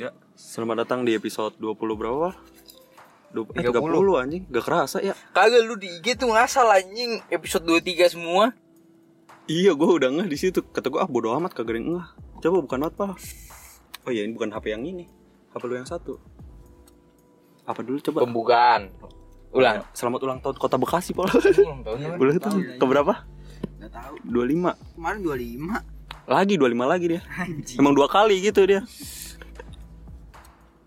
Ya, 0.00 0.16
selamat 0.32 0.88
datang 0.88 1.04
di 1.04 1.12
episode 1.12 1.60
20 1.60 1.76
berapa? 1.92 2.32
Dua, 3.36 3.44
eh, 3.52 3.68
30. 3.68 4.00
30 4.00 4.16
anjing, 4.16 4.42
gak 4.48 4.64
kerasa 4.64 4.96
ya 5.04 5.12
Kagak 5.36 5.60
lu 5.68 5.76
di 5.76 5.92
IG 6.00 6.16
tuh 6.16 6.32
ngasal 6.32 6.72
anjing 6.72 7.20
episode 7.28 7.68
23 7.68 8.08
semua. 8.08 8.56
Iya, 9.44 9.76
gue 9.76 9.90
udah 10.00 10.08
ngeh 10.08 10.24
di 10.24 10.40
situ. 10.40 10.64
Kata 10.64 10.88
gue 10.88 10.96
ah 10.96 11.04
bodo 11.04 11.36
amat 11.36 11.52
kagak 11.52 11.76
ada 11.76 11.78
yang 11.84 11.88
ngeh. 11.92 12.06
Coba 12.40 12.58
bukan 12.64 12.80
apa? 12.88 13.12
Oh 14.08 14.08
iya, 14.08 14.24
ini 14.24 14.32
bukan 14.32 14.48
HP 14.56 14.72
yang 14.72 14.88
ini. 14.88 15.04
HP 15.52 15.68
lu 15.68 15.76
yang 15.76 15.84
satu. 15.84 16.16
Apa 17.68 17.84
dulu 17.84 18.00
coba? 18.00 18.24
Pembukaan. 18.24 18.88
Ulang. 19.52 19.84
Selamat 19.92 20.24
ulang 20.24 20.40
tahun 20.40 20.56
Kota 20.56 20.80
Bekasi, 20.80 21.12
Pol. 21.12 21.28
Ulang 21.28 21.84
tahun 21.84 21.96
apa? 22.08 22.16
Boleh 22.24 22.40
tuh. 22.40 22.56
Ke 22.56 22.84
berapa? 22.88 23.28
Gak 23.84 23.92
tahu. 23.92 24.16
25. 24.24 24.96
Kemarin 24.96 25.20
25. 25.28 26.24
Lagi 26.24 26.54
25 26.56 26.88
lagi 26.88 27.04
dia. 27.04 27.20
Anjing. 27.36 27.76
Emang 27.76 27.92
dua 27.92 28.08
kali 28.08 28.40
gitu 28.40 28.64
dia. 28.64 28.80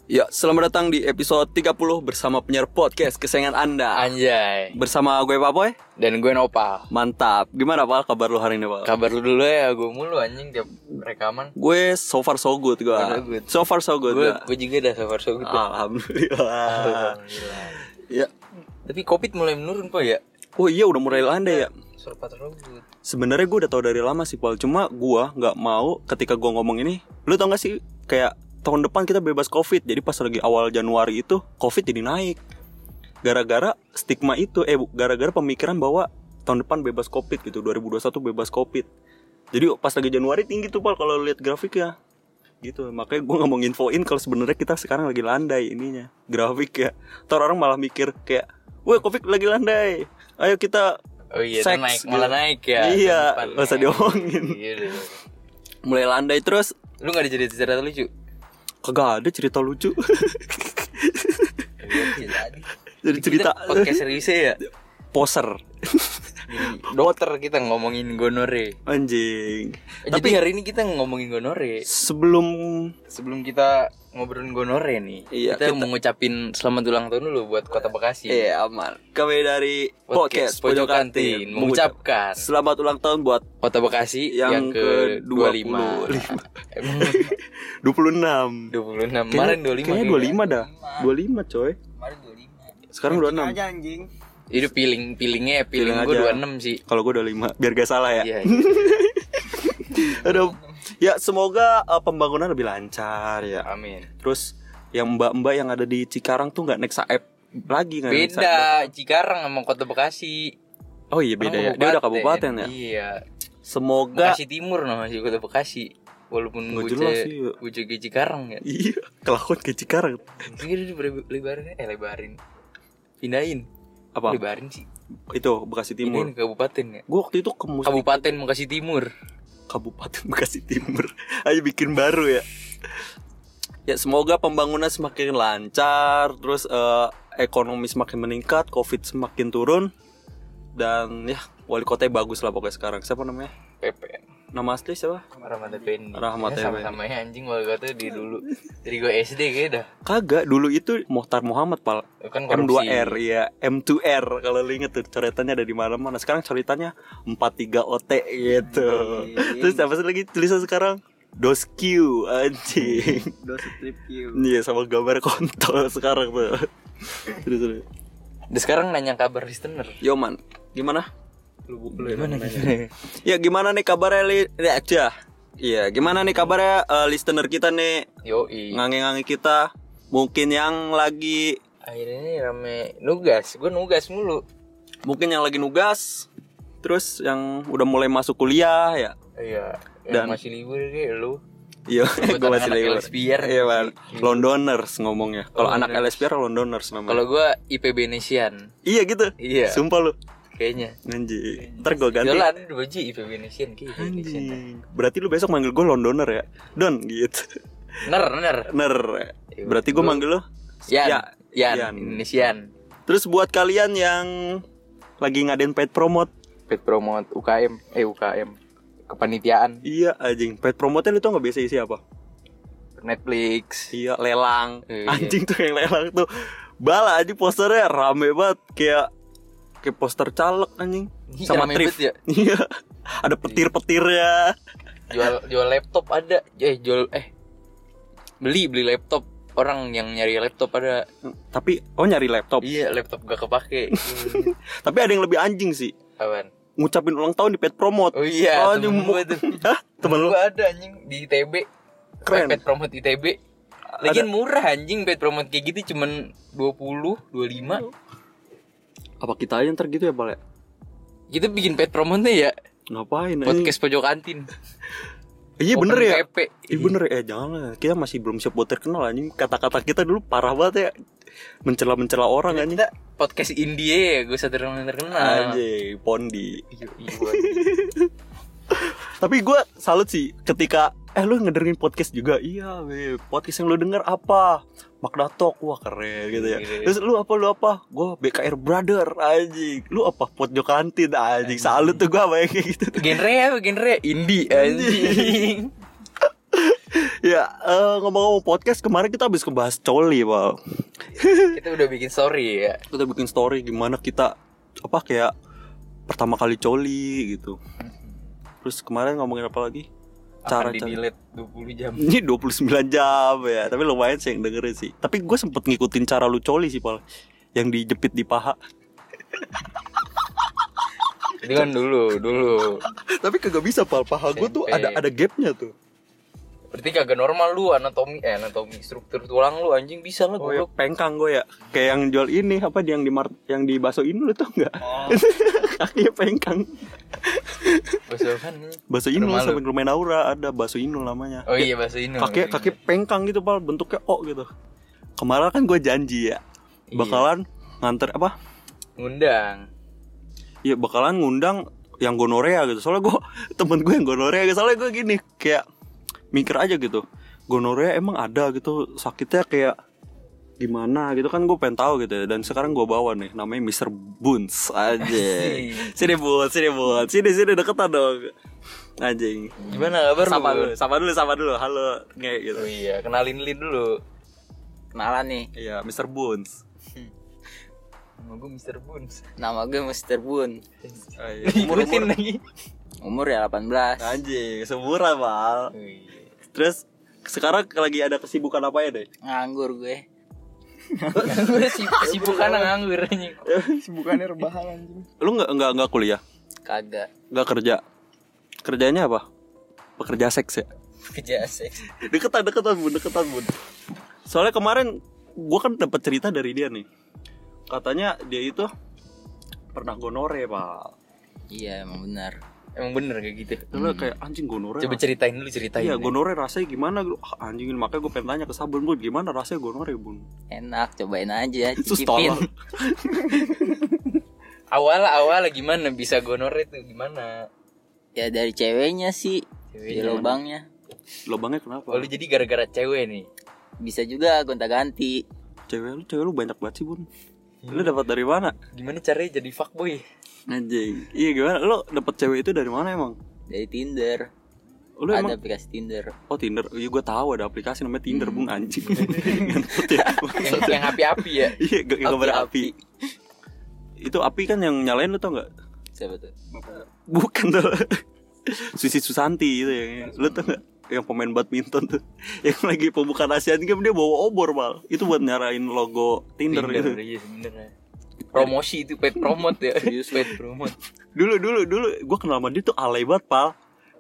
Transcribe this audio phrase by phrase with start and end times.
[0.04, 4.04] Ya, selamat datang di episode 30 bersama penyiar podcast kesayangan Anda.
[4.04, 4.75] Anjay.
[4.75, 5.79] Bersama gue Papoy.
[5.95, 6.83] Dan gue Nopal.
[6.91, 7.47] Mantap.
[7.55, 8.83] Gimana Pak kabar lu hari ini, Pak?
[8.83, 10.68] Kabar lu dulu ya, gue mulu anjing tiap
[11.07, 11.55] rekaman.
[11.55, 12.92] Gue so far so good gue.
[12.92, 13.43] So far so good.
[13.47, 14.15] So far so good.
[14.19, 14.43] Gue ya.
[14.43, 15.47] gue juga dah so far so good.
[15.47, 16.51] Alhamdulillah.
[16.51, 17.67] Alhamdulillah.
[18.11, 18.28] ya.
[18.83, 20.20] Tapi covid mulai menurun po ya.
[20.59, 21.71] Oh iya udah mulai landai ya.
[21.95, 22.59] Surpat robot.
[23.00, 24.59] Sebenarnya gue udah tau dari lama sih Paul.
[24.59, 27.00] Cuma gue nggak mau ketika gue ngomong ini.
[27.23, 29.83] Lu tau gak sih kayak tahun depan kita bebas covid.
[29.83, 32.39] Jadi pas lagi awal Januari itu covid jadi naik.
[33.23, 36.08] Gara-gara stigma itu, eh gara-gara pemikiran bahwa
[36.47, 37.59] tahun depan bebas covid gitu.
[37.59, 38.88] 2021 bebas covid.
[39.52, 42.00] Jadi pas lagi Januari tinggi tuh Paul kalau lihat grafik ya.
[42.64, 42.89] Gitu.
[42.95, 46.08] Makanya gue nggak mau nginfoin kalau sebenarnya kita sekarang lagi landai ininya.
[46.31, 46.89] Grafik ya.
[47.27, 48.48] Ntar orang malah mikir kayak,
[48.88, 50.08] "Wah, covid lagi landai.
[50.39, 52.14] Ayo kita Oh iya, Seks, naik gitu.
[52.14, 52.81] malah naik ya.
[52.94, 53.20] Iya,
[53.58, 53.81] nggak usah ya.
[53.81, 54.44] diomongin.
[54.53, 54.92] Iya, iya, iya.
[55.81, 58.05] mulai landai terus Lu gak ada cerita-cerita lucu?
[58.84, 59.95] Kagak ada cerita lucu.
[61.94, 62.50] Iya,
[63.06, 63.20] jadi.
[63.22, 63.53] Cerita.
[63.70, 64.53] Podcast seriusnya ya.
[65.14, 65.45] poser
[66.54, 68.78] Jadi dokter kita ngomongin gonore.
[68.86, 69.73] anjing
[70.04, 71.82] Eh, Jadi hari ini kita ngomongin gonore.
[71.82, 72.45] sebelum
[73.04, 77.66] Sebelum kita ngobrolin gonore nih, Iya, kita, kita- mau ngucapin selamat ulang tahun dulu buat
[77.66, 78.30] Kota Bekasi.
[78.30, 84.54] eh aman kami dari podcast, pojok kantin mengucapkan selamat ulang tahun buat Kota Bekasi yang,
[84.54, 84.86] yang, ke
[85.17, 86.14] ke 25.
[86.14, 86.98] 25 Emang
[87.82, 89.34] 26 26.
[89.34, 89.82] Kemarin 25.
[89.84, 90.66] kayaknya 25 dah
[91.02, 91.10] 25
[91.48, 92.94] coy Kemarin 25.
[92.94, 94.02] sekarang Cek 26 aja anjing.
[94.49, 96.36] Itu feeling feelingnya Feeling feeling gue aja.
[96.36, 96.75] 26 sih.
[96.83, 98.39] kalau gue 25 biar gak salah ya Iya.
[100.27, 100.52] Aduh.
[100.98, 104.03] ya semoga uh, pembangunan lebih lancar ya Amin.
[104.20, 104.55] terus
[104.93, 107.23] yang mbak-mbak yang ada di Cikarang tuh nggak naik saeb
[107.65, 108.14] lagi nggak.
[108.14, 108.53] Beda
[108.89, 110.53] Cikarang sama Kota Bekasi.
[111.09, 111.71] Oh iya beda ya.
[111.73, 112.67] Dia udah kabupaten ya.
[112.70, 113.09] Iya.
[113.61, 115.98] Semoga Bekasi Timur nah masih Kota Bekasi.
[116.30, 117.53] Walaupun gue jelas sih, ya.
[117.53, 118.59] gue ke Cikarang ya.
[118.65, 120.17] iya kelakuan ke Cikarang.
[120.58, 122.33] Jadi udah lebarin eh lebarin.
[123.17, 123.65] Pindahin.
[124.14, 124.34] Apa?
[124.34, 124.86] Lebarin sih.
[125.34, 126.30] Itu Bekasi Timur.
[126.32, 127.02] Ke kabupaten ya.
[127.06, 129.03] Gue waktu itu ke Mustika Kabupaten Bekasi Timur.
[129.66, 131.06] Kabupaten Bekasi Timur.
[131.46, 132.44] Ayo bikin baru ya.
[133.84, 139.91] Ya semoga pembangunan semakin lancar, terus eh, ekonomi semakin meningkat, covid semakin turun,
[140.72, 143.01] dan ya wali kotanya bagus lah pokoknya sekarang.
[143.03, 143.51] Siapa namanya?
[143.84, 144.32] PP.
[144.53, 145.25] Nama asli siapa?
[145.41, 146.13] Rahmat Effendi.
[146.13, 148.37] Rahmat ya, sama-sama ya anjing wali kota di dulu.
[148.85, 149.85] Dari gue SD kayak dah.
[150.05, 152.05] Kagak, dulu itu Mohtar Muhammad pal.
[152.29, 152.85] Kan korupsi.
[152.85, 156.21] M2R ya, M2R kalau lu inget tuh coretannya ada di mana-mana.
[156.21, 156.93] Sekarang coretannya
[157.25, 158.89] 43 OT gitu.
[159.57, 161.01] Terus apa sih lagi tulisan sekarang?
[161.33, 161.81] Dosq
[162.29, 163.25] anjing.
[163.41, 164.37] Dos strip Q.
[164.37, 166.61] Iya sama gambar kontol sekarang tuh.
[167.43, 167.83] Terus terus.
[168.53, 169.89] Dan sekarang nanya kabar listener.
[169.97, 170.37] Yo man,
[170.77, 171.09] gimana?
[171.68, 172.91] Lu, lu Gimana gimana?
[173.29, 175.06] Ya gimana nih kabarnya li ya, aja.
[175.53, 178.74] Iya, gimana nih kabarnya eh, listener kita nih, Yoi.
[178.74, 179.69] ngange-ngange kita?
[180.09, 183.56] Mungkin yang lagi Akhirnya rame nugas.
[183.56, 184.44] Gue nugas mulu.
[185.03, 186.31] mungkin yang lagi nugas,
[186.79, 189.12] terus yang udah mulai masuk kuliah ya.
[189.35, 189.75] Iya.
[190.07, 191.44] Dan- masih libur kayak lu.
[191.84, 193.03] Iya, gue masih libur.
[193.03, 193.41] LSPR.
[193.44, 193.88] Iya, man.
[193.91, 194.19] Iya.
[194.24, 195.44] Londoners ngomongnya.
[195.51, 195.91] Kalau anak.
[195.91, 197.12] LSPR Londoners namanya.
[197.12, 198.72] Kalau gue IPB Nesian.
[198.88, 199.28] Iya gitu.
[199.35, 199.68] Iya.
[199.75, 200.12] Sumpah lu.
[200.53, 200.89] Kayaknya.
[201.09, 201.81] Anjing.
[201.81, 202.29] Ntar gue ganti.
[202.29, 204.41] Jalan ada baju IPB Nesian kayak IPB Nesian.
[204.45, 204.75] Anjing.
[204.93, 206.43] Berarti lu besok manggil gue Londoner ya?
[206.77, 207.41] Don gitu.
[208.09, 208.57] Ner, ner.
[208.73, 208.95] Ner.
[209.65, 210.39] Berarti gue manggil lu
[210.93, 211.07] Yan.
[211.09, 211.19] Ya,
[211.53, 211.75] Yan.
[211.77, 211.93] Yan.
[211.97, 212.57] Indonesian.
[213.03, 214.25] Terus buat kalian yang
[215.19, 216.31] lagi ngadain paid promote,
[216.67, 217.79] Pet promote UKM.
[217.91, 218.55] Eh UKM.
[219.07, 219.83] Kepanitiaan.
[219.83, 220.55] iya anjing.
[220.55, 221.99] Paid promote lu tau nggak biasa isi apa?
[223.03, 223.91] Netflix.
[223.91, 224.81] Iya, lelang.
[224.88, 225.07] Iya.
[225.11, 226.27] Anjing tuh yang lelang tuh.
[226.79, 229.07] Bala aja posternya rame banget kayak
[229.83, 231.12] kayak poster caleg anjing.
[231.44, 232.13] Sama banget ya.
[232.24, 232.57] Iya.
[233.27, 234.56] Ada petir-petirnya.
[235.12, 236.39] Jual jual laptop ada.
[236.56, 237.35] Eh jual eh
[238.39, 239.27] beli beli laptop
[239.59, 241.03] orang yang nyari laptop ada.
[241.51, 242.63] Tapi oh nyari laptop.
[242.63, 243.91] Iya laptop gak kepake.
[244.88, 245.91] Tapi ada yang lebih anjing sih.
[246.18, 246.50] Apaan?
[246.74, 248.18] Ngucapin ulang tahun di paid promote.
[248.18, 249.38] Oh iya, Oh, temen gua tuh.
[249.68, 249.77] Hah?
[250.01, 250.30] Temen lu?
[250.33, 251.53] Gua ada anjing di ITB.
[252.25, 252.50] Keren.
[252.50, 253.25] Pet promote ITB.
[254.01, 257.94] Lagian murah anjing pet promote kayak gitu cuman 20, 25.
[259.23, 260.39] Apa kita aja ntar gitu ya, Bal ya?
[261.31, 262.51] Kita bikin pet promote ya
[262.91, 264.43] Ngapain podcast pojok kantin.
[265.55, 266.13] Iya bener ya.
[266.67, 267.73] Iya bener ya, eh, jangan lah.
[267.79, 269.31] Kita masih belum siap buat terkenal anjing.
[269.31, 270.89] Kata-kata kita dulu parah banget ya.
[271.63, 272.75] Mencela-mencela orang anjing.
[272.75, 275.15] Kita podcast India ya, gue sadar terkenal terkenal.
[275.15, 276.59] Anjing, Pondi.
[276.73, 277.11] Iya, iya.
[279.23, 282.43] Tapi gue salut sih ketika eh lu ngedengerin podcast juga.
[282.43, 283.15] Iya, weh.
[283.31, 284.67] Podcast yang lu denger apa?
[284.99, 286.59] Makna Talk, wah keren gitu ya.
[286.59, 286.83] Keren.
[286.83, 287.87] Terus lu apa lu apa?
[287.87, 289.87] Gue BKR Brother anjing.
[289.87, 290.27] Lu apa?
[290.27, 291.55] Pojok kantin anjing.
[291.55, 292.85] Salut tuh gue apa yang kayak gitu.
[292.99, 293.95] Genre apa genre?
[294.03, 295.71] Indie anjing.
[297.31, 300.51] ya, eh, ngomong-ngomong podcast kemarin kita habis ngebahas coli, Pak.
[301.63, 302.75] Kita udah bikin story ya.
[302.75, 304.35] Kita bikin story gimana kita
[304.83, 305.31] apa kayak
[306.11, 307.55] pertama kali coli gitu.
[308.63, 309.92] Terus kemarin ngomongin apa lagi?
[310.44, 311.92] Akan Cara-cara di delete 20 jam.
[311.95, 313.63] Ini 29 jam ya.
[313.68, 314.92] Tapi lumayan sih yang dengerin sih.
[314.95, 317.04] Tapi gue sempet ngikutin cara lu coli sih Pal.
[317.51, 318.56] Yang dijepit di paha.
[321.44, 322.80] Itu kan dulu, dulu.
[323.19, 324.07] Tapi kagak bisa Pal.
[324.07, 325.75] Paha gue tuh ada ada gapnya tuh
[326.73, 330.65] Berarti kagak normal lu anatomi eh anatomi struktur tulang lu anjing bisa lah Oh ya
[330.65, 330.73] goblok.
[330.73, 334.17] pengkang gue ya Kayak yang jual ini Apa yang di mar yang di bakso ini
[334.17, 334.73] lu tau nggak?
[334.75, 335.05] Oh.
[335.77, 336.65] Kakinya pengkang
[338.03, 338.53] Bahasa kan.
[338.85, 339.47] Bakso Inul Rumah lu.
[339.47, 342.17] sampai lumayan aura Ada bakso Inul namanya Oh iya bahasa ini.
[342.17, 344.49] Kaki kaki pengkang gitu Pal Bentuknya O gitu
[345.13, 346.41] Kemarin kan gue janji ya
[346.85, 346.97] Iya.
[346.99, 347.45] Bakalan
[347.79, 348.37] nganter apa
[348.93, 349.69] ngundang.
[350.61, 351.57] Iya bakalan ngundang
[351.97, 353.17] yang gonorea gitu Soalnya gue
[353.57, 355.65] temen gue yang gonorea gitu Soalnya gue gini kayak
[356.33, 357.06] mikir aja gitu
[357.44, 359.75] Gonorea emang ada gitu sakitnya kayak
[360.56, 363.89] gimana gitu kan gue pengen tahu gitu ya dan sekarang gue bawa nih namanya Mr.
[363.91, 365.27] Boons aja
[365.97, 368.30] sini Boons sini Boons sini sini deketan dong
[368.97, 370.62] anjing Gimana kabar sama lu?
[370.63, 373.97] dulu sama dulu sama dulu halo nge gitu Oh iya, kenalin Lin dulu.
[374.89, 376.06] Kenalan nih, iya Mr.
[376.13, 376.63] Boons
[378.15, 378.77] Nama gue Mr.
[378.80, 379.13] Boons.
[379.35, 380.18] nama gue Mr.
[380.18, 380.62] Bun
[381.18, 381.50] Ah, iya.
[381.59, 382.39] umur umur lagi.
[383.03, 386.22] Umur ya 18 anjing seumuran mal Oh iya.
[386.53, 386.85] Terus
[387.27, 390.13] sekarang lagi ada kesibukan apa ya deh Nganggur gue.
[391.47, 393.31] Gue sibuk sibuk kan nganggur anjing.
[393.95, 395.01] Bukannya rebahan anjing.
[395.23, 396.19] lu nggak nggak nggak kuliah?
[396.67, 397.07] Kagak.
[397.31, 397.75] Nggak kerja?
[398.63, 399.31] Kerjanya apa?
[399.95, 400.67] Pekerja seks ya?
[401.15, 401.88] Kerja seks.
[402.11, 403.45] deketan deketan bun deketan bun.
[404.27, 404.99] Soalnya kemarin
[405.39, 406.83] gua kan dapat cerita dari dia nih.
[407.71, 408.67] Katanya dia itu
[409.71, 410.99] pernah gonore pak.
[411.47, 413.53] Iya emang benar Emang bener kayak gitu.
[413.67, 415.85] Soalnya kayak anjing gonore Coba ceritain dulu ceritain.
[415.85, 416.01] iya deh.
[416.01, 419.93] gonore rasanya gimana Ah, anjingin makanya gue pengen tanya ke sabun bun gimana rasanya gonore
[419.93, 422.33] bun Enak cobain aja Cicipin.
[424.67, 427.45] Awal awal gimana bisa gonore tuh gimana?
[428.11, 430.03] Ya dari ceweknya sih Di Ceweknya.
[430.09, 430.59] lubangnya
[431.25, 433.25] lubangnya kenapa Oh lu jadi gara-gara cewek nih.
[433.77, 435.25] Bisa juga gonta ganti
[435.65, 437.05] cewek lu cewek lu banyak banget sih bun
[437.63, 440.01] lu dapat dari mana Gimana caranya jadi fuckboy?
[440.48, 443.13] Anjing iya gimana lu dapat cewek itu dari mana emang
[443.48, 444.31] Dari Tinder
[444.94, 448.48] lu Ada emang aplikasi Tinder Oh Tinder, iya gue tahu ada aplikasi namanya Tinder bung
[448.48, 448.86] anjing.
[449.90, 450.06] Ya.
[450.48, 451.50] yang yang api-api ya.
[451.66, 452.72] Iya, yang gambar api.
[453.98, 455.50] Itu api kan yang nyalain lu tau nggak?
[455.98, 456.31] Siapa tuh?
[457.10, 457.74] Bukan tuh.
[458.78, 460.62] Susi Susanti itu yang lu tau nggak?
[460.92, 462.01] Yang pemain badminton tuh
[462.44, 466.92] Yang lagi pembukaan Asian Games dia bawa obor mal Itu buat nyarain logo Tinder, gitu
[467.00, 467.68] iya sebenernya.
[468.33, 469.77] Promosi itu paid promote ya.
[469.77, 470.74] Serius paid promote.
[471.13, 473.53] Dulu dulu dulu Gue kenal sama dia tuh alay banget pal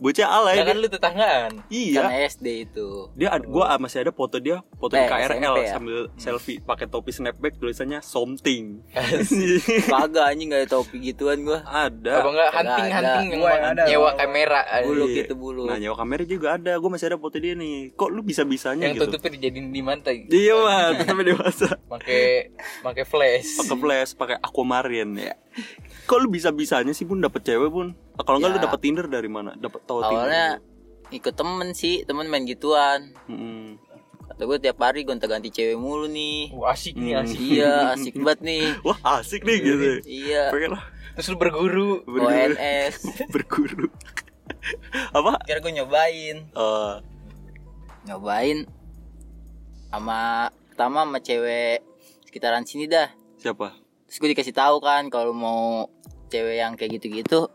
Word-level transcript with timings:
Bocah 0.03 0.27
alay 0.27 0.55
Ya 0.55 0.63
kan 0.65 0.75
lu 0.75 0.87
tetanggaan. 0.87 1.51
Iya. 1.69 1.95
Kan 1.97 2.11
SD 2.27 2.47
itu. 2.65 3.07
Dia 3.15 3.31
ada, 3.31 3.45
gua 3.45 3.71
masih 3.77 4.03
ada 4.03 4.11
foto 4.11 4.35
dia 4.35 4.59
foto 4.73 4.91
di 4.91 4.99
Eh, 4.99 5.07
KRL 5.07 5.31
SMP 5.31 5.59
ya? 5.61 5.71
sambil 5.71 5.99
selfie 6.13 6.59
pakai 6.59 6.85
topi 6.85 7.09
snapback 7.09 7.55
tulisannya 7.55 8.03
something. 8.03 8.83
Kagak 9.87 10.25
anjing 10.27 10.49
gak 10.49 10.59
ada 10.59 10.69
topi 10.69 10.99
gituan 11.01 11.39
gue 11.41 11.55
ada. 11.57 12.13
Apa 12.15 12.27
enggak 12.27 12.49
hunting 12.51 12.83
ada. 12.83 12.93
hunting 12.93 13.27
yang 13.29 13.39
Gua 13.39 13.49
yang 13.49 13.63
ada, 13.65 13.81
nyewa 13.85 14.01
gua- 14.03 14.17
kamera 14.17 14.61
Bulu 14.83 15.05
Iya. 15.05 15.15
gitu 15.17 15.33
bulu 15.33 15.63
nah 15.63 15.77
nyawa 15.77 15.95
kamera 15.95 16.23
juga 16.25 16.47
ada. 16.53 16.73
Gue 16.75 16.89
masih 16.89 17.07
ada 17.07 17.17
foto 17.17 17.37
dia 17.37 17.53
nih. 17.53 17.77
Kok 17.93 18.09
lu 18.09 18.21
bisa 18.21 18.43
bisanya 18.43 18.85
yang 18.85 18.99
gitu? 18.99 19.07
tutupnya 19.07 19.39
dijadiin 19.39 19.67
di 19.69 19.81
mantai. 19.81 20.27
iya 20.27 20.53
mas. 20.53 20.99
Sampai 21.01 21.23
dewasa. 21.25 21.67
Pakai 21.85 22.51
pakai 22.81 23.03
flash. 23.03 23.49
pakai 23.55 23.77
flash 23.77 24.11
pakai 24.13 24.35
aquamarine 24.37 25.13
ya 25.21 25.35
kok 26.03 26.17
lu 26.17 26.27
bisa 26.27 26.49
bisanya 26.49 26.91
sih 26.91 27.03
bun 27.03 27.19
dapet 27.19 27.43
cewek 27.43 27.67
bun? 27.67 27.95
Ah, 28.13 28.21
kalau 28.21 28.37
enggak 28.37 28.51
lu 28.51 28.59
Ya. 28.59 28.63
dapet 28.63 28.79
tinder 28.79 29.05
dari 29.05 29.27
mana? 29.27 29.53
Dapet 29.53 29.81
tahu 29.83 29.99
tinder 30.01 30.25
Awalnya 30.25 30.47
ikut 31.09 31.33
temen 31.33 31.67
sih 31.71 32.03
Temen 32.03 32.25
main 32.25 32.43
gituan. 32.43 33.13
Mm-mm. 33.25 33.77
Kata 34.25 34.41
gue 34.41 34.57
tiap 34.59 34.79
hari 34.79 35.03
gonta 35.03 35.25
ganti 35.25 35.47
cewek 35.47 35.75
mulu 35.75 36.05
nih. 36.05 36.49
Wah, 36.51 36.71
asik 36.71 36.95
nih 36.95 37.13
Hmm. 37.13 37.21
asik. 37.21 37.39
Iya 37.39 37.71
asik 37.91 38.13
banget 38.17 38.39
nih. 38.41 38.63
Wah 38.87 38.97
asik 39.15 39.41
nih 39.43 39.57
gitu 39.59 39.85
Iya. 40.03 40.43
Pengen 40.49 40.71
lah. 40.73 40.83
Terus 41.13 41.27
lu 41.27 41.37
berguru. 41.37 41.89
berguru 42.03 42.25
ONS 42.25 42.95
berguru. 43.33 43.87
Apa? 45.11 45.37
Kira 45.43 45.59
gue 45.59 45.73
nyobain. 45.73 46.37
Eh, 46.47 46.93
Nyobain 48.03 48.67
sama 49.87 50.49
Pertama 50.65 51.05
sama 51.05 51.19
cewek 51.19 51.85
Sekitaran 52.25 52.65
sini 52.65 52.85
dah. 52.85 53.13
Siapa? 53.37 53.77
Terus 54.03 54.17
gue 54.17 54.29
dikasih 54.31 54.51
tahu 54.51 54.77
kan 54.79 55.05
Kalau 55.07 55.31
mau 55.31 55.85
cewek 56.33 56.57
yang 56.57 56.73
kayak 56.73 56.97
gitu-gitu 56.97 57.45